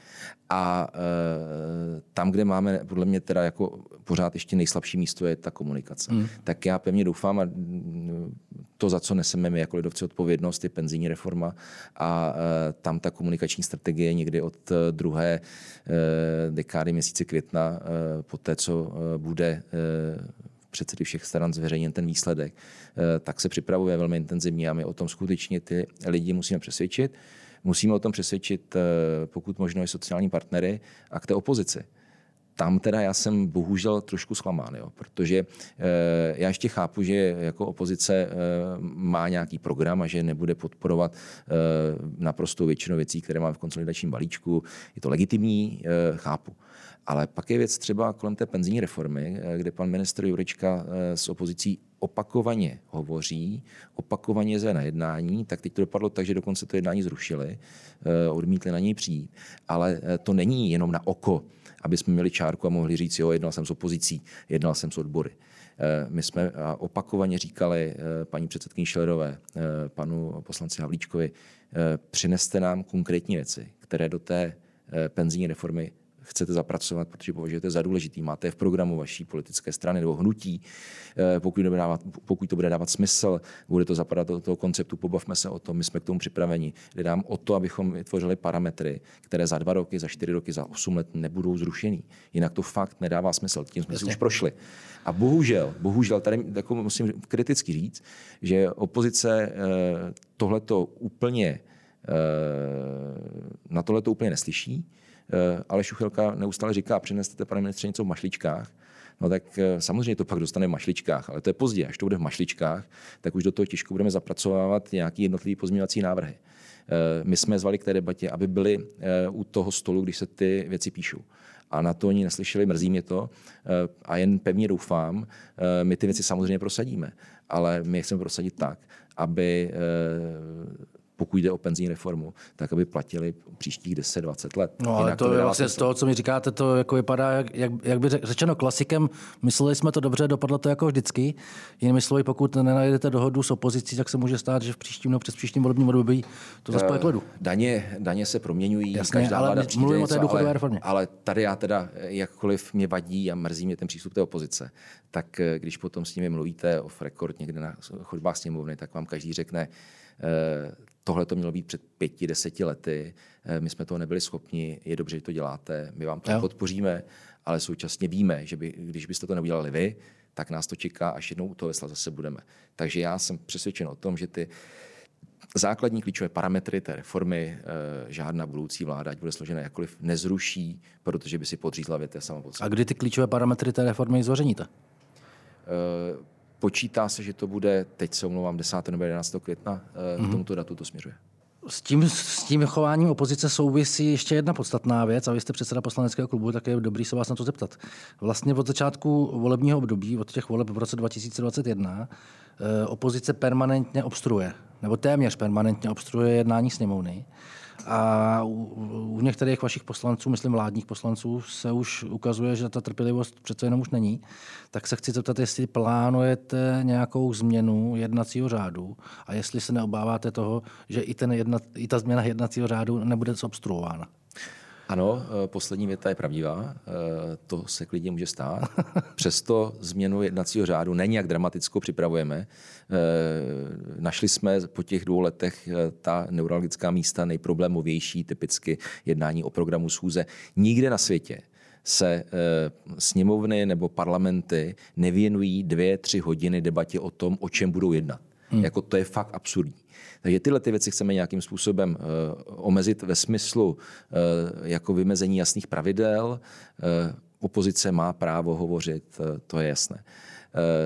A 0.51 0.88
e, 0.95 2.01
tam, 2.14 2.31
kde 2.31 2.45
máme 2.45 2.81
podle 2.87 3.05
mě 3.05 3.21
teda 3.21 3.42
jako 3.42 3.81
pořád 4.05 4.35
ještě 4.35 4.57
nejslabší 4.57 4.99
místo, 4.99 5.27
je 5.27 5.37
ta 5.37 5.51
komunikace. 5.51 6.14
Mm. 6.14 6.27
Tak 6.45 6.66
já 6.66 6.79
pevně 6.79 7.05
doufám 7.05 7.40
a 7.40 7.47
to, 8.83 8.88
za 8.88 9.01
co 9.01 9.14
neseme 9.14 9.51
my 9.51 9.61
jako 9.61 9.77
lidovci 9.77 10.05
odpovědnost, 10.05 10.64
je 10.64 10.71
penzijní 10.71 11.09
reforma 11.09 11.55
a 11.97 12.35
e, 12.37 12.73
tam 12.73 13.01
ta 13.01 13.11
komunikační 13.11 13.64
strategie 13.64 14.14
někdy 14.14 14.40
od 14.40 14.71
e, 14.71 14.75
druhé 14.92 15.35
e, 15.35 15.40
dekády 16.51 16.71
měsíce 16.92 17.24
května, 17.24 17.80
e, 17.80 18.22
po 18.22 18.38
té, 18.38 18.56
co 18.56 18.92
e, 19.14 19.18
bude 19.18 19.46
e, 19.46 19.62
předsedy 20.70 21.04
všech 21.04 21.24
stran 21.24 21.52
zveřejněn 21.52 21.92
ten 21.92 22.06
výsledek, 22.06 22.54
tak 23.20 23.40
se 23.40 23.48
připravuje 23.48 23.96
velmi 23.96 24.16
intenzivně 24.16 24.68
a 24.68 24.72
my 24.72 24.85
o 24.85 24.92
tom 24.92 25.08
skutečně 25.08 25.61
ty 25.61 25.87
lidi 26.06 26.32
musíme 26.32 26.61
přesvědčit. 26.61 27.12
Musíme 27.64 27.94
o 27.94 27.98
tom 27.98 28.12
přesvědčit, 28.12 28.76
pokud 29.26 29.58
možno 29.58 29.82
i 29.82 29.88
sociální 29.88 30.30
partnery 30.30 30.80
a 31.11 31.20
k 31.20 31.26
té 31.26 31.35
opozici 31.35 31.85
tam 32.56 32.78
teda 32.78 33.00
já 33.00 33.14
jsem 33.14 33.46
bohužel 33.46 34.00
trošku 34.00 34.34
zklamán, 34.34 34.74
jo, 34.74 34.92
protože 34.94 35.36
e, 35.38 35.46
já 36.36 36.48
ještě 36.48 36.68
chápu, 36.68 37.02
že 37.02 37.14
jako 37.38 37.66
opozice 37.66 38.14
e, 38.14 38.28
má 38.80 39.28
nějaký 39.28 39.58
program 39.58 40.02
a 40.02 40.06
že 40.06 40.22
nebude 40.22 40.54
podporovat 40.54 41.14
e, 41.14 41.18
naprosto 42.18 42.66
většinu 42.66 42.96
věcí, 42.96 43.20
které 43.20 43.40
máme 43.40 43.54
v 43.54 43.58
konsolidačním 43.58 44.10
balíčku. 44.10 44.62
Je 44.96 45.02
to 45.02 45.10
legitimní, 45.10 45.82
e, 45.84 46.16
chápu. 46.16 46.52
Ale 47.06 47.26
pak 47.26 47.50
je 47.50 47.58
věc 47.58 47.78
třeba 47.78 48.12
kolem 48.12 48.36
té 48.36 48.46
penzijní 48.46 48.80
reformy, 48.80 49.40
kde 49.56 49.72
pan 49.72 49.90
ministr 49.90 50.24
Jurečka 50.24 50.86
s 51.14 51.28
opozicí 51.28 51.78
opakovaně 51.98 52.80
hovoří, 52.86 53.62
opakovaně 53.94 54.60
zve 54.60 54.74
na 54.74 54.82
jednání, 54.82 55.44
tak 55.44 55.60
teď 55.60 55.72
to 55.72 55.82
dopadlo 55.82 56.10
tak, 56.10 56.26
že 56.26 56.34
dokonce 56.34 56.66
to 56.66 56.76
jednání 56.76 57.02
zrušili, 57.02 57.58
odmítli 58.30 58.70
na 58.70 58.78
něj 58.78 58.94
přijít. 58.94 59.30
Ale 59.68 60.00
to 60.22 60.32
není 60.32 60.70
jenom 60.70 60.92
na 60.92 61.06
oko 61.06 61.42
aby 61.83 61.97
jsme 61.97 62.12
měli 62.12 62.31
čárku 62.31 62.66
a 62.66 62.71
mohli 62.71 62.97
říct, 62.97 63.18
jo, 63.18 63.31
jednal 63.31 63.53
jsem 63.53 63.66
s 63.66 63.71
opozicí, 63.71 64.23
jednal 64.49 64.75
jsem 64.75 64.90
s 64.90 64.99
odbory. 64.99 65.31
My 66.09 66.23
jsme 66.23 66.53
opakovaně 66.79 67.38
říkali 67.38 67.95
paní 68.25 68.49
předsedkyni 68.49 68.87
Šlerové, 68.87 69.38
panu 69.88 70.40
poslanci 70.40 70.83
Havlíčkovi, 70.83 71.31
přineste 72.11 72.61
nám 72.61 72.85
konkrétní 72.85 73.37
věci, 73.37 73.68
které 73.79 74.09
do 74.09 74.18
té 74.18 74.57
penzijní 75.09 75.47
reformy 75.47 75.92
chcete 76.22 76.52
zapracovat, 76.52 77.08
protože 77.08 77.32
považujete 77.32 77.70
za 77.70 77.82
důležitý, 77.82 78.22
máte 78.22 78.50
v 78.50 78.56
programu 78.56 78.96
vaší 78.96 79.24
politické 79.24 79.72
strany 79.72 80.00
nebo 80.00 80.14
hnutí, 80.14 80.61
eh, 81.16 81.40
pokud 81.40 81.62
to 81.62 81.68
bude 81.68 81.78
dávat, 81.78 82.00
pokud 82.24 82.48
to 82.48 82.56
bude 82.56 82.68
dávat 82.68 82.90
smysl, 82.90 83.40
bude 83.68 83.85
to 83.85 83.94
zapadat 83.94 84.28
do 84.28 84.40
toho 84.40 84.56
konceptu, 84.56 84.96
pobavme 84.96 85.37
se 85.37 85.48
o 85.48 85.58
tom, 85.58 85.76
my 85.76 85.85
jsme 85.85 86.00
k 86.00 86.04
tomu 86.04 86.18
připraveni. 86.18 86.72
Jde 86.94 87.04
nám 87.04 87.22
o 87.26 87.37
to, 87.37 87.54
abychom 87.54 87.92
vytvořili 87.92 88.37
parametry, 88.37 89.00
které 89.20 89.46
za 89.46 89.58
dva 89.58 89.72
roky, 89.72 89.98
za 89.98 90.08
čtyři 90.08 90.32
roky, 90.32 90.52
za 90.52 90.64
osm 90.64 90.96
let 90.96 91.08
nebudou 91.14 91.56
zrušený. 91.56 92.04
Jinak 92.32 92.52
to 92.52 92.62
fakt 92.62 93.00
nedává 93.00 93.32
smysl. 93.32 93.64
Tím 93.64 93.82
jsme 93.82 93.98
si 93.98 94.04
už 94.04 94.16
prošli. 94.16 94.52
A 95.04 95.12
bohužel, 95.12 95.74
bohužel, 95.80 96.20
tady 96.20 96.44
jako 96.54 96.74
musím 96.74 97.12
kriticky 97.28 97.72
říct, 97.72 98.02
že 98.42 98.70
opozice 98.70 99.42
eh, 99.42 99.52
tohleto 100.37 100.85
úplně 100.85 101.48
eh, 101.48 102.12
na 103.70 103.82
tohle 103.82 104.02
to 104.02 104.11
úplně 104.11 104.30
neslyší. 104.30 104.85
Eh, 105.33 105.64
ale 105.68 105.85
Šuchelka 105.85 106.35
neustále 106.35 106.75
říká, 106.75 107.01
přineste, 107.01 107.45
pane 107.45 107.61
ministře, 107.61 107.87
něco 107.87 108.05
v 108.05 108.07
mašličkách. 108.07 108.73
No 109.21 109.29
tak 109.29 109.59
eh, 109.59 109.81
samozřejmě 109.81 110.16
to 110.16 110.25
pak 110.25 110.38
dostane 110.38 110.66
v 110.66 110.71
mašličkách, 110.71 111.31
ale 111.31 111.40
to 111.40 111.51
je 111.51 111.55
pozdě. 111.55 111.87
Až 111.87 111.99
to 111.99 112.07
bude 112.07 112.16
v 112.16 112.21
mašličkách, 112.21 112.85
tak 113.21 113.35
už 113.35 113.42
do 113.42 113.53
toho 113.53 113.66
těžko 113.66 113.95
budeme 113.95 114.11
zapracovávat 114.11 114.92
nějaký 114.92 115.23
jednotlivý 115.23 115.57
pozměňovací 115.57 116.01
návrhy. 116.01 116.35
Eh, 116.35 116.95
my 117.25 117.37
jsme 117.37 117.59
zvali 117.59 117.79
k 117.79 117.85
té 117.85 117.92
debatě, 117.92 118.31
aby 118.31 118.47
byli 118.47 118.79
u 119.31 119.45
toho 119.45 119.73
stolu, 119.73 120.03
když 120.03 120.16
se 120.16 120.27
ty 120.27 120.66
věci 120.68 120.90
píšou. 120.90 121.21
A 121.71 121.83
na 121.83 121.95
to 121.95 122.09
oni 122.09 122.25
neslyšeli, 122.25 122.66
mrzí 122.66 122.90
mě 122.90 123.03
to 123.03 123.31
a 124.05 124.16
jen 124.16 124.38
pevně 124.38 124.68
doufám, 124.68 125.27
my 125.83 125.97
ty 125.97 126.07
věci 126.07 126.23
samozřejmě 126.23 126.59
prosadíme, 126.59 127.12
ale 127.49 127.83
my 127.85 127.99
je 127.99 128.03
chceme 128.03 128.18
prosadit 128.18 128.55
tak, 128.55 128.79
aby 129.16 129.73
pokud 131.22 131.37
jde 131.37 131.50
o 131.50 131.58
penzijní 131.58 131.88
reformu, 131.88 132.35
tak 132.56 132.72
aby 132.72 132.85
platili 132.85 133.35
příštích 133.58 133.96
10-20 133.96 134.58
let. 134.58 134.72
No 134.82 134.96
ale 134.96 135.06
Jinak 135.06 135.18
to, 135.18 135.24
to 135.28 135.35
je 135.35 135.42
vlastně 135.42 135.68
z 135.68 135.76
toho, 135.76 135.94
co 135.94 136.06
mi 136.06 136.14
říkáte, 136.14 136.50
to 136.50 136.76
jako 136.76 136.94
vypadá, 136.94 137.30
jak, 137.30 137.54
jak, 137.54 137.72
jak 137.82 138.00
by 138.00 138.08
řečeno 138.08 138.54
klasikem, 138.56 139.11
mysleli 139.42 139.74
jsme 139.74 139.92
to 139.92 140.00
dobře, 140.00 140.28
dopadlo 140.28 140.58
to 140.58 140.68
jako 140.68 140.87
vždycky. 140.87 141.35
Jinými 141.80 142.00
slovy, 142.00 142.24
pokud 142.24 142.56
nenajdete 142.56 143.11
dohodu 143.11 143.42
s 143.42 143.50
opozicí, 143.50 143.96
tak 143.96 144.08
se 144.08 144.16
může 144.18 144.38
stát, 144.38 144.62
že 144.62 144.72
v 144.72 144.76
příštím 144.76 145.11
nebo 145.11 145.18
přes 145.18 145.35
příštím 145.35 145.62
volebním 145.62 145.88
období 145.88 146.24
to 146.62 146.72
zase 146.72 146.85
pojede 146.85 147.06
ledu. 147.06 147.22
Daně, 147.40 147.96
daně 147.98 148.26
se 148.26 148.38
proměňují, 148.38 148.92
Jasně, 148.92 149.20
každá 149.20 149.38
ale 149.38 149.46
vláda 149.46 149.62
mluvím 149.76 150.02
o 150.02 150.06
té 150.06 150.18
důchodové 150.18 150.40
ale, 150.40 150.52
reformě. 150.52 150.80
Ale 150.82 151.06
tady 151.06 151.42
já 151.42 151.56
teda, 151.56 151.88
jakkoliv 151.94 152.74
mě 152.74 152.87
vadí 152.87 153.32
a 153.32 153.35
mrzí 153.35 153.66
mě 153.66 153.76
ten 153.76 153.88
přístup 153.88 154.14
té 154.14 154.22
opozice, 154.22 154.70
tak 155.11 155.40
eh, 155.40 155.58
když 155.58 155.76
potom 155.76 156.04
s 156.04 156.16
nimi 156.16 156.28
mluvíte 156.28 156.80
off 156.80 157.02
record 157.02 157.38
někde 157.38 157.61
na 157.61 157.76
chodbách 158.02 158.37
sněmovny, 158.37 158.76
tak 158.76 158.94
vám 158.94 159.06
každý 159.06 159.32
řekne, 159.32 159.68
eh, 160.20 160.91
Tohle 161.04 161.26
to 161.26 161.36
mělo 161.36 161.52
být 161.52 161.66
před 161.66 161.82
pěti, 161.98 162.26
deseti 162.26 162.64
lety. 162.64 163.14
Eh, 163.44 163.60
my 163.60 163.70
jsme 163.70 163.84
toho 163.84 163.98
nebyli 163.98 164.20
schopni. 164.20 164.80
Je 164.84 164.96
dobře, 164.96 165.16
že 165.16 165.22
to 165.22 165.32
děláte. 165.32 165.92
My 165.96 166.04
vám 166.04 166.20
to 166.20 166.32
jo. 166.32 166.40
podpoříme, 166.40 167.04
ale 167.46 167.60
současně 167.60 168.08
víme, 168.08 168.46
že 168.46 168.56
by, 168.56 168.74
když 168.76 169.06
byste 169.06 169.26
to 169.26 169.34
neudělali 169.34 169.70
vy, 169.70 169.96
tak 170.34 170.50
nás 170.50 170.66
to 170.66 170.76
čeká, 170.76 171.10
až 171.10 171.30
jednou 171.30 171.46
u 171.46 171.54
toho 171.54 171.68
vesla 171.68 171.88
zase 171.88 172.10
budeme. 172.10 172.40
Takže 172.76 173.00
já 173.00 173.18
jsem 173.18 173.38
přesvědčen 173.38 173.88
o 173.88 173.94
tom, 173.94 174.16
že 174.16 174.26
ty 174.26 174.48
základní 175.56 176.02
klíčové 176.02 176.28
parametry 176.28 176.80
té 176.80 176.96
reformy 176.96 177.58
e, 177.58 178.12
žádná 178.12 178.46
budoucí 178.46 178.84
vláda, 178.84 179.10
ať 179.10 179.18
bude 179.18 179.32
složena 179.32 179.60
jakkoliv, 179.60 179.96
nezruší, 180.00 180.82
protože 181.02 181.38
by 181.38 181.46
si 181.46 181.56
podřízla 181.56 181.96
věté 181.96 182.20
sama 182.20 182.42
A 182.60 182.68
kdy 182.68 182.84
ty 182.84 182.94
klíčové 182.94 183.26
parametry 183.26 183.72
té 183.72 183.84
reformy 183.84 184.24
zveřejníte? 184.24 184.62
E, 184.62 184.68
Počítá 186.62 187.09
se, 187.09 187.22
že 187.22 187.33
to 187.33 187.46
bude, 187.46 187.87
teď 187.96 188.14
se 188.14 188.27
omlouvám, 188.27 188.57
10. 188.57 188.88
nebo 188.88 189.05
11. 189.05 189.37
května, 189.42 189.81
mm-hmm. 189.94 190.29
k 190.29 190.31
tomuto 190.31 190.55
datu 190.55 190.75
to 190.75 190.85
směřuje. 190.85 191.14
S 191.68 191.83
tím, 191.83 192.09
s 192.09 192.44
tím 192.44 192.66
chováním 192.66 193.11
opozice 193.11 193.48
souvisí 193.48 194.11
ještě 194.11 194.35
jedna 194.35 194.55
podstatná 194.55 195.05
věc, 195.05 195.29
a 195.29 195.33
vy 195.33 195.40
jste 195.40 195.53
předseda 195.53 195.81
poslaneckého 195.81 196.29
klubu, 196.29 196.53
tak 196.53 196.66
je 196.66 196.81
dobrý 196.81 197.05
se 197.05 197.16
vás 197.16 197.29
na 197.29 197.37
to 197.37 197.44
zeptat. 197.44 197.77
Vlastně 198.20 198.55
od 198.55 198.66
začátku 198.66 199.40
volebního 199.40 199.79
období, 199.79 200.18
od 200.18 200.33
těch 200.33 200.48
voleb 200.48 200.70
v 200.70 200.79
roce 200.79 200.96
2021, 200.96 202.09
eh, 202.61 202.87
opozice 202.87 203.33
permanentně 203.33 204.05
obstruuje, 204.05 204.53
nebo 204.83 204.96
téměř 204.96 205.37
permanentně 205.37 205.90
obstruuje 205.90 206.35
jednání 206.35 206.70
sněmovny. 206.70 207.25
A 207.87 208.42
u, 208.42 208.64
u 209.09 209.21
některých 209.21 209.62
vašich 209.62 209.85
poslanců, 209.85 210.31
myslím 210.31 210.53
vládních 210.53 210.87
poslanců, 210.87 211.40
se 211.40 211.73
už 211.73 212.05
ukazuje, 212.05 212.57
že 212.57 212.68
ta 212.68 212.81
trpělivost 212.81 213.40
přece 213.40 213.66
jenom 213.66 213.81
už 213.81 213.90
není. 213.90 214.21
Tak 214.71 214.87
se 214.87 214.97
chci 214.97 215.12
zeptat, 215.12 215.38
jestli 215.38 215.66
plánujete 215.66 216.81
nějakou 216.83 217.33
změnu 217.33 217.97
jednacího 217.97 218.49
řádu 218.49 218.97
a 219.27 219.35
jestli 219.35 219.61
se 219.61 219.73
neobáváte 219.73 220.31
toho, 220.31 220.62
že 220.88 221.01
i, 221.01 221.14
ten 221.14 221.33
jedna, 221.33 221.59
i 221.75 221.88
ta 221.88 221.99
změna 221.99 222.23
jednacího 222.23 222.66
řádu 222.66 223.05
nebude 223.05 223.33
obstruována. 223.42 224.09
Ano, 224.92 225.22
eh, 225.22 225.48
poslední 225.48 225.87
věta 225.87 226.09
je 226.09 226.14
pravdivá, 226.14 226.74
eh, 226.76 226.90
to 227.46 227.64
se 227.66 227.87
klidně 227.87 228.11
může 228.11 228.26
stát. 228.26 228.70
Přesto 229.14 229.72
změnu 229.81 230.22
jednacího 230.22 230.66
řádu 230.66 230.94
není 230.94 231.14
jak 231.14 231.26
dramatickou 231.26 231.81
připravujeme. 231.81 232.46
Eh, 232.46 232.96
našli 234.00 234.28
jsme 234.28 234.61
po 234.66 234.83
těch 234.83 235.05
dvou 235.05 235.20
letech 235.20 235.68
ta 236.00 236.26
neurologická 236.31 236.90
místa 236.90 237.24
nejproblémovější, 237.24 238.24
typicky 238.24 238.78
jednání 239.07 239.44
o 239.44 239.50
programu 239.50 239.88
schůze. 239.88 240.26
Nikde 240.57 240.90
na 240.90 240.98
světě 240.98 241.40
se 241.85 242.24
sněmovny 242.98 243.66
nebo 243.66 243.88
parlamenty 243.88 244.74
nevěnují 244.96 245.62
dvě, 245.62 245.98
tři 245.98 246.18
hodiny 246.18 246.61
debatě 246.61 247.00
o 247.00 247.11
tom, 247.11 247.37
o 247.40 247.48
čem 247.48 247.70
budou 247.70 247.92
jednat. 247.92 248.20
Hmm. 248.48 248.64
Jako 248.64 248.83
to 248.83 248.96
je 248.96 249.05
fakt 249.05 249.35
absurdní. 249.35 249.82
Takže 250.22 250.40
tyhle 250.40 250.61
ty 250.61 250.70
věci 250.70 250.90
chceme 250.90 251.14
nějakým 251.14 251.42
způsobem 251.42 251.96
uh, 252.00 252.66
omezit 252.66 253.02
ve 253.02 253.14
smyslu 253.14 253.70
uh, 253.70 254.66
jako 254.66 254.94
vymezení 254.94 255.37
jasných 255.37 255.66
pravidel. 255.66 256.40
Uh, 256.82 257.16
opozice 257.40 257.92
má 257.92 258.12
právo 258.12 258.56
hovořit, 258.56 259.20
to 259.46 259.61
je 259.61 259.68
jasné. 259.68 260.04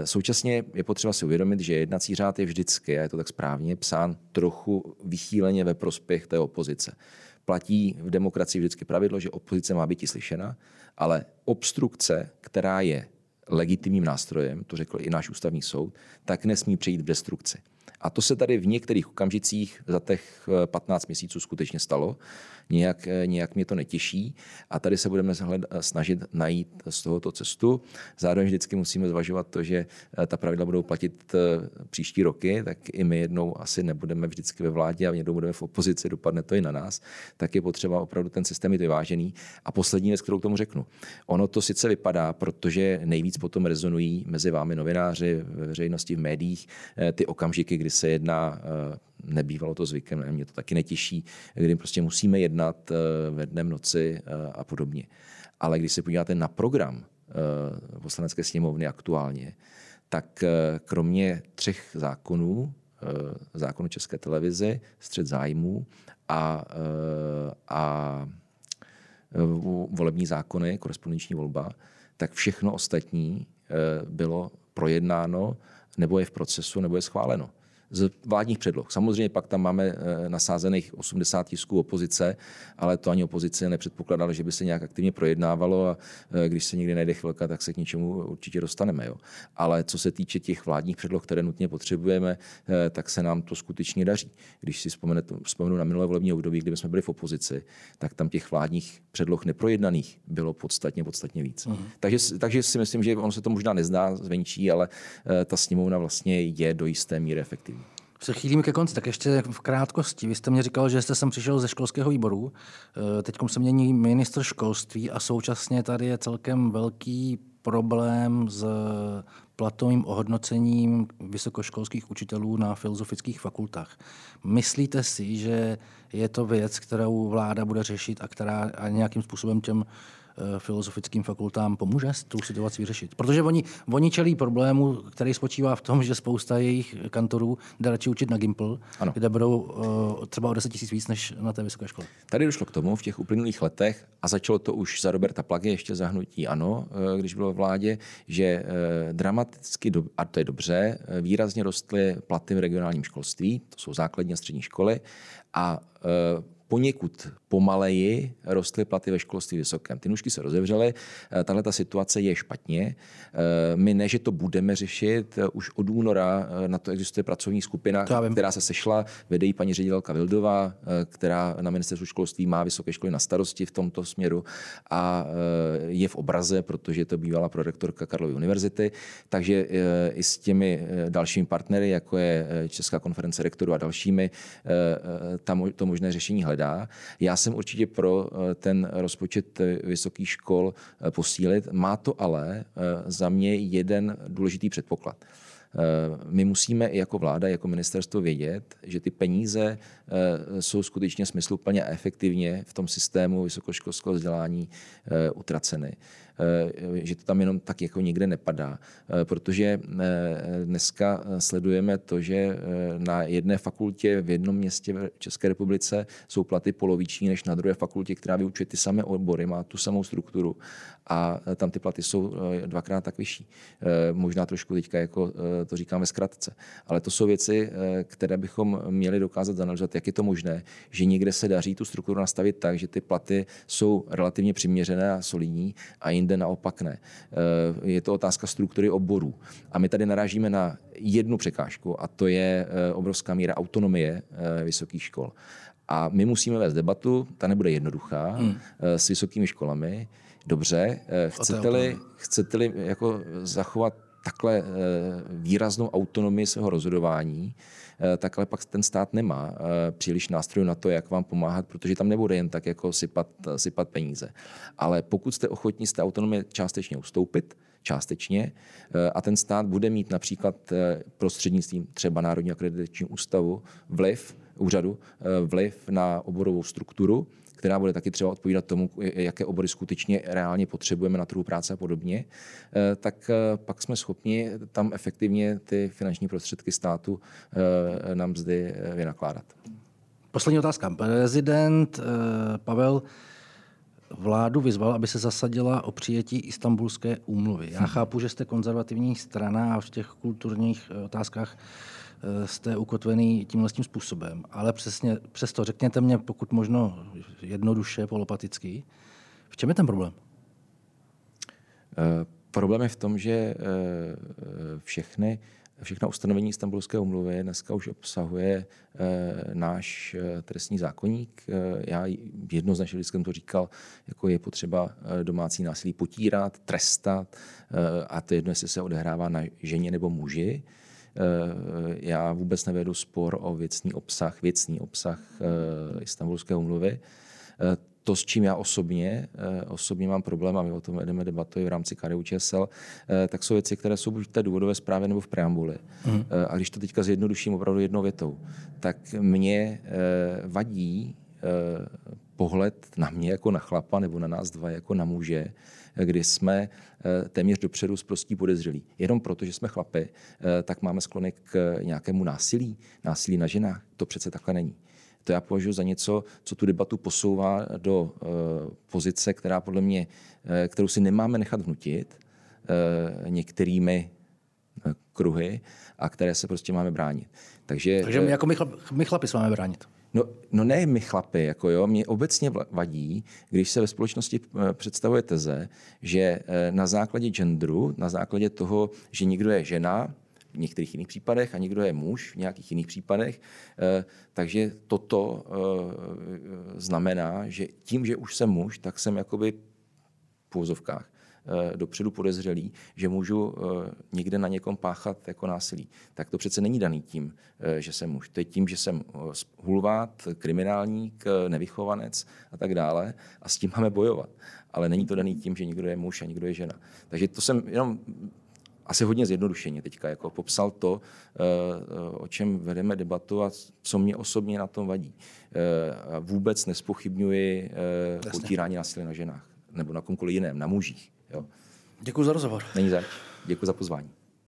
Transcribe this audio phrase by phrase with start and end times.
[0.04, 3.76] Současně je potřeba si uvědomit, že jednací řád je vždycky, a je to tak správně,
[3.76, 6.96] psán trochu vychýleně ve prospěch té opozice.
[7.44, 10.56] Platí v demokracii vždycky pravidlo, že opozice má být slyšena,
[10.96, 13.08] ale obstrukce, která je
[13.48, 15.94] legitimním nástrojem, to řekl i náš ústavní soud,
[16.24, 17.58] tak nesmí přejít k destrukci.
[18.00, 22.16] A to se tady v některých okamžicích za těch 15 eh, měsíců skutečně stalo.
[22.70, 24.34] Nějak, eh, nějak mě to netěší
[24.70, 25.32] a tady se budeme
[25.80, 27.80] snažit najít z tohoto cestu.
[28.18, 29.86] Zároveň vždycky musíme zvažovat to, že
[30.18, 31.34] eh, ta pravidla budou platit
[31.90, 35.62] příští roky, tak i my jednou asi nebudeme vždycky ve vládě a jednou budeme v
[35.62, 37.00] opozici, dopadne to i na nás,
[37.36, 39.34] tak je potřeba opravdu ten systém mít vyvážený.
[39.64, 40.86] A poslední věc, kterou k tomu řeknu.
[41.26, 46.66] Ono to sice vypadá, protože nejvíc potom rezonují mezi vámi novináři, ve veřejnosti, v médiích,
[47.12, 51.24] ty okamžiky, kdy se jedná, eh, nebývalo to zvykem, mě to taky netěší,
[51.54, 52.94] kdy prostě musíme jednat eh,
[53.30, 55.06] ve dnem, noci eh, a podobně.
[55.60, 57.04] Ale když se podíváte na program
[58.02, 59.54] poslanecké sněmovny aktuálně,
[60.08, 60.44] tak
[60.84, 62.74] kromě třech zákonů,
[63.54, 65.86] zákonu České televize, střed zájmů
[66.28, 66.64] a,
[67.68, 68.28] a
[69.90, 71.70] volební zákony, korespondenční volba,
[72.16, 73.46] tak všechno ostatní
[74.04, 75.56] bylo projednáno
[75.98, 77.50] nebo je v procesu, nebo je schváleno.
[77.90, 78.90] Z vládních předloh.
[78.90, 82.36] Samozřejmě pak tam máme eh, nasázených 80 tisků opozice,
[82.78, 85.98] ale to ani opozice nepředpokládala, že by se nějak aktivně projednávalo a
[86.44, 89.06] eh, když se někdy najde chvilka, tak se k něčemu určitě dostaneme.
[89.06, 89.16] Jo.
[89.56, 93.54] Ale co se týče těch vládních předloh, které nutně potřebujeme, eh, tak se nám to
[93.54, 94.30] skutečně daří.
[94.60, 94.88] Když si
[95.44, 97.64] vzpomenu na minulé volební období, kdy jsme byli v opozici,
[97.98, 101.66] tak tam těch vládních předloh neprojednaných bylo podstatně, podstatně víc.
[101.66, 101.78] Uh-huh.
[102.00, 104.88] Takže, takže si myslím, že ono se to možná nezdá zvenčí, ale
[105.44, 107.76] ta sněmovna vlastně je do jisté míry efektivní
[108.20, 110.26] se chýlím ke konci, tak ještě v krátkosti.
[110.26, 112.52] Vy jste mě říkal, že jste sem přišel ze školského výboru.
[113.18, 118.64] Eh, Teď se mění ministr školství a současně tady je celkem velký problém s
[119.56, 123.98] platovým ohodnocením vysokoškolských učitelů na filozofických fakultách.
[124.44, 125.78] Myslíte si, že
[126.12, 129.84] je to věc, kterou vláda bude řešit a která nějakým způsobem těm
[130.58, 133.14] filozofickým fakultám pomůže tu situaci vyřešit.
[133.14, 138.10] Protože oni, oni čelí problému, který spočívá v tom, že spousta jejich kantorů jde radši
[138.10, 139.12] učit na Gimple, ano.
[139.12, 142.06] kde budou uh, třeba o 10 tisíc víc než na té vysoké škole.
[142.30, 145.68] Tady došlo k tomu v těch uplynulých letech a začalo to už za Roberta Plagy,
[145.68, 147.98] ještě zahnutí ano, eh, když bylo vládě,
[148.28, 148.64] že
[149.12, 154.36] dramaticky, a to je dobře, výrazně rostly platy v regionálním školství, to jsou základní a
[154.36, 155.00] střední školy,
[155.54, 155.80] a
[156.68, 159.98] poněkud pomaleji rostly platy ve školství vysokém.
[159.98, 160.94] Ty nůžky se rozevřely,
[161.30, 162.96] eh, tahle ta situace je špatně.
[163.34, 167.62] Eh, my ne, že to budeme řešit, eh, už od února na to existuje pracovní
[167.62, 172.92] skupina, která se sešla, vede ji paní ředitelka Vildová, která na ministerstvu školství má vysoké
[172.92, 174.44] školy na starosti v tomto směru
[174.90, 175.26] a
[175.86, 178.92] je v obraze, protože to bývala prorektorka Karlovy univerzity,
[179.28, 179.66] takže
[180.14, 184.30] i s těmi dalšími partnery, jako je Česká konference rektorů a dalšími,
[185.44, 186.88] tam to možné řešení hledá.
[187.20, 191.68] Já jsem určitě pro eh, ten rozpočet eh, vysokých škol eh, posílit.
[191.72, 192.64] Má to ale
[193.06, 195.16] za mě jeden důležitý předpoklad.
[196.28, 199.78] My musíme i jako vláda, jako ministerstvo vědět, že ty peníze
[200.60, 204.68] jsou skutečně smysluplně a efektivně v tom systému vysokoškolského vzdělání
[205.34, 205.96] utraceny.
[206.38, 208.78] Eh, že to tam jenom tak jako nikde nepadá.
[209.08, 212.58] Eh, protože eh, dneska sledujeme to, že
[212.98, 217.74] na jedné fakultě v jednom městě v České republice jsou platy poloviční než na druhé
[217.74, 220.56] fakultě, která vyučuje ty samé obory, má tu samou strukturu
[221.06, 222.34] a tam ty platy jsou
[222.66, 223.48] dvakrát tak vyšší.
[224.12, 225.32] Možná trošku teďka jako
[225.66, 226.54] to říkáme zkratce.
[226.86, 227.70] Ale to jsou věci,
[228.04, 232.20] které bychom měli dokázat zanalizovat, jak je to možné, že někde se daří tu strukturu
[232.20, 236.98] nastavit tak, že ty platy jsou relativně přiměřené a solidní a jinde jinde naopak ne.
[236.98, 239.34] Eh, je to otázka struktury oborů.
[239.72, 244.64] A my tady narážíme na jednu překážku a to je eh, obrovská míra autonomie eh,
[244.64, 245.32] vysokých škol.
[245.88, 248.58] A my musíme vést debatu, ta nebude jednoduchá, hmm.
[248.80, 250.08] s vysokými školami.
[250.46, 254.62] Dobře, chcete-li, chcete-li jako zachovat takhle
[255.30, 257.54] výraznou autonomii svého rozhodování,
[258.18, 261.94] tak ale pak ten stát nemá eh, příliš nástrojů na to, jak vám pomáhat, protože
[261.96, 264.32] tam nebude jen tak jako sypat, sypat peníze.
[264.78, 268.52] Ale pokud jste ochotní z té autonomie částečně ustoupit, částečně
[268.94, 270.56] eh, a ten stát bude mít například
[271.18, 274.98] prostřednictvím třeba Národního akreditačního ústavu vliv, úřadu,
[275.46, 277.26] vliv na oborovou strukturu,
[277.66, 281.76] která bude taky třeba odpovídat tomu, jaké obory skutečně reálně potřebujeme na trhu práce a
[281.76, 288.26] podobně, eh, tak eh, pak jsme schopni tam efektivně ty finanční prostředky státu eh, na
[288.26, 289.44] mzdy vynakládat.
[290.30, 290.90] Poslední otázka.
[290.90, 292.00] Prezident
[292.64, 293.02] Pavel
[294.18, 297.68] vládu vyzval, aby se zasadila o přijetí istambulské úmluvy.
[297.72, 301.56] Já chápu, že jste konzervativní strana a v těch kulturních otázkách
[302.44, 304.44] jste ukotvený tímhle tím způsobem.
[304.50, 307.06] Ale přesně, přesto řekněte mě, pokud možno
[307.42, 308.84] jednoduše, polopaticky,
[309.48, 310.12] v čem je ten problém?
[311.98, 312.04] Uh,
[312.50, 315.38] problém je v tom, že uh, všechny
[315.82, 318.66] Všechna ustanovení Istanbulské umluvy dneska už obsahuje e,
[319.54, 321.42] náš trestní zákonník.
[321.48, 321.52] E,
[321.90, 322.06] já
[322.52, 323.68] jednoznačně vždycky jsem to říkal,
[324.08, 329.42] jako je potřeba domácí násilí potírat, trestat e, a to jedno, jestli se odehrává na
[329.62, 330.62] ženě nebo muži.
[330.64, 330.70] Eh,
[332.00, 337.00] já vůbec nevedu spor o věcný obsah, věcný obsah eh, Istanbulské umluvy.
[337.60, 339.28] Eh, to, s čím já osobně,
[339.68, 342.68] osobně mám problém, a my o tom vedeme debatu v rámci KDU ČSL,
[343.28, 345.78] tak jsou věci, které jsou buď v té důvodové zprávě nebo v preambuli.
[346.06, 346.24] Mm.
[346.48, 348.38] A když to teďka zjednoduším opravdu jednou větou,
[348.80, 349.80] tak mě
[350.44, 351.16] vadí
[352.36, 355.46] pohled na mě jako na chlapa nebo na nás dva jako na muže,
[356.04, 358.84] kdy jsme eh, téměř dopředu zprostí podezřelí.
[358.98, 363.82] Jenom proto, že jsme chlapy, eh, tak máme sklony k nějakému násilí, násilí na ženách.
[363.96, 364.76] To přece takhle není.
[365.24, 368.26] To já považuji za něco, co tu debatu posouvá do eh,
[368.90, 370.06] pozice, která podle mě,
[370.68, 372.18] kterou si nemáme nechat vnutit
[373.26, 374.10] některými
[375.12, 375.60] kruhy
[375.98, 377.28] a které se prostě máme bránit.
[377.66, 379.84] Takže, Takže my jako my, chlap, my chlapi se máme bránit.
[380.16, 384.40] No, no ne my chlapy, jako jo, mě obecně vadí, když se ve společnosti
[384.72, 385.68] představuje teze,
[386.02, 386.38] že
[386.70, 390.14] na základě genderu, na základě toho, že někdo je žena,
[390.56, 393.40] v některých jiných případech a někdo je muž v nějakých jiných případech.
[393.78, 400.48] Eh, takže toto eh, znamená, že tím, že už jsem muž, tak jsem jakoby v
[400.48, 401.15] půzovkách eh,
[401.76, 403.54] dopředu podezřelý, že můžu
[404.12, 405.88] někde na někom páchat jako násilí.
[406.14, 407.34] Tak to přece není daný tím,
[407.78, 408.28] že jsem muž.
[408.28, 409.04] To je tím, že jsem
[409.56, 414.30] hulvát, kriminálník, nevychovanec a tak dále a s tím máme bojovat.
[414.70, 416.74] Ale není to daný tím, že někdo je muž a někdo je žena.
[417.08, 417.98] Takže to jsem jenom
[418.86, 421.40] asi hodně zjednodušeně teďka jako popsal to, eh,
[422.10, 423.50] o čem vedeme debatu a
[423.82, 425.14] co mě osobně na tom vadí.
[425.14, 431.12] Eh, vůbec nespochybňuji eh, potírání násilí na ženách nebo na komkoliv jiném, na mužích.
[431.30, 431.44] Jo.
[432.00, 432.64] Děkuji za rozhovor.
[432.74, 433.04] Není zač.
[433.44, 434.10] Děkuji za pozvání.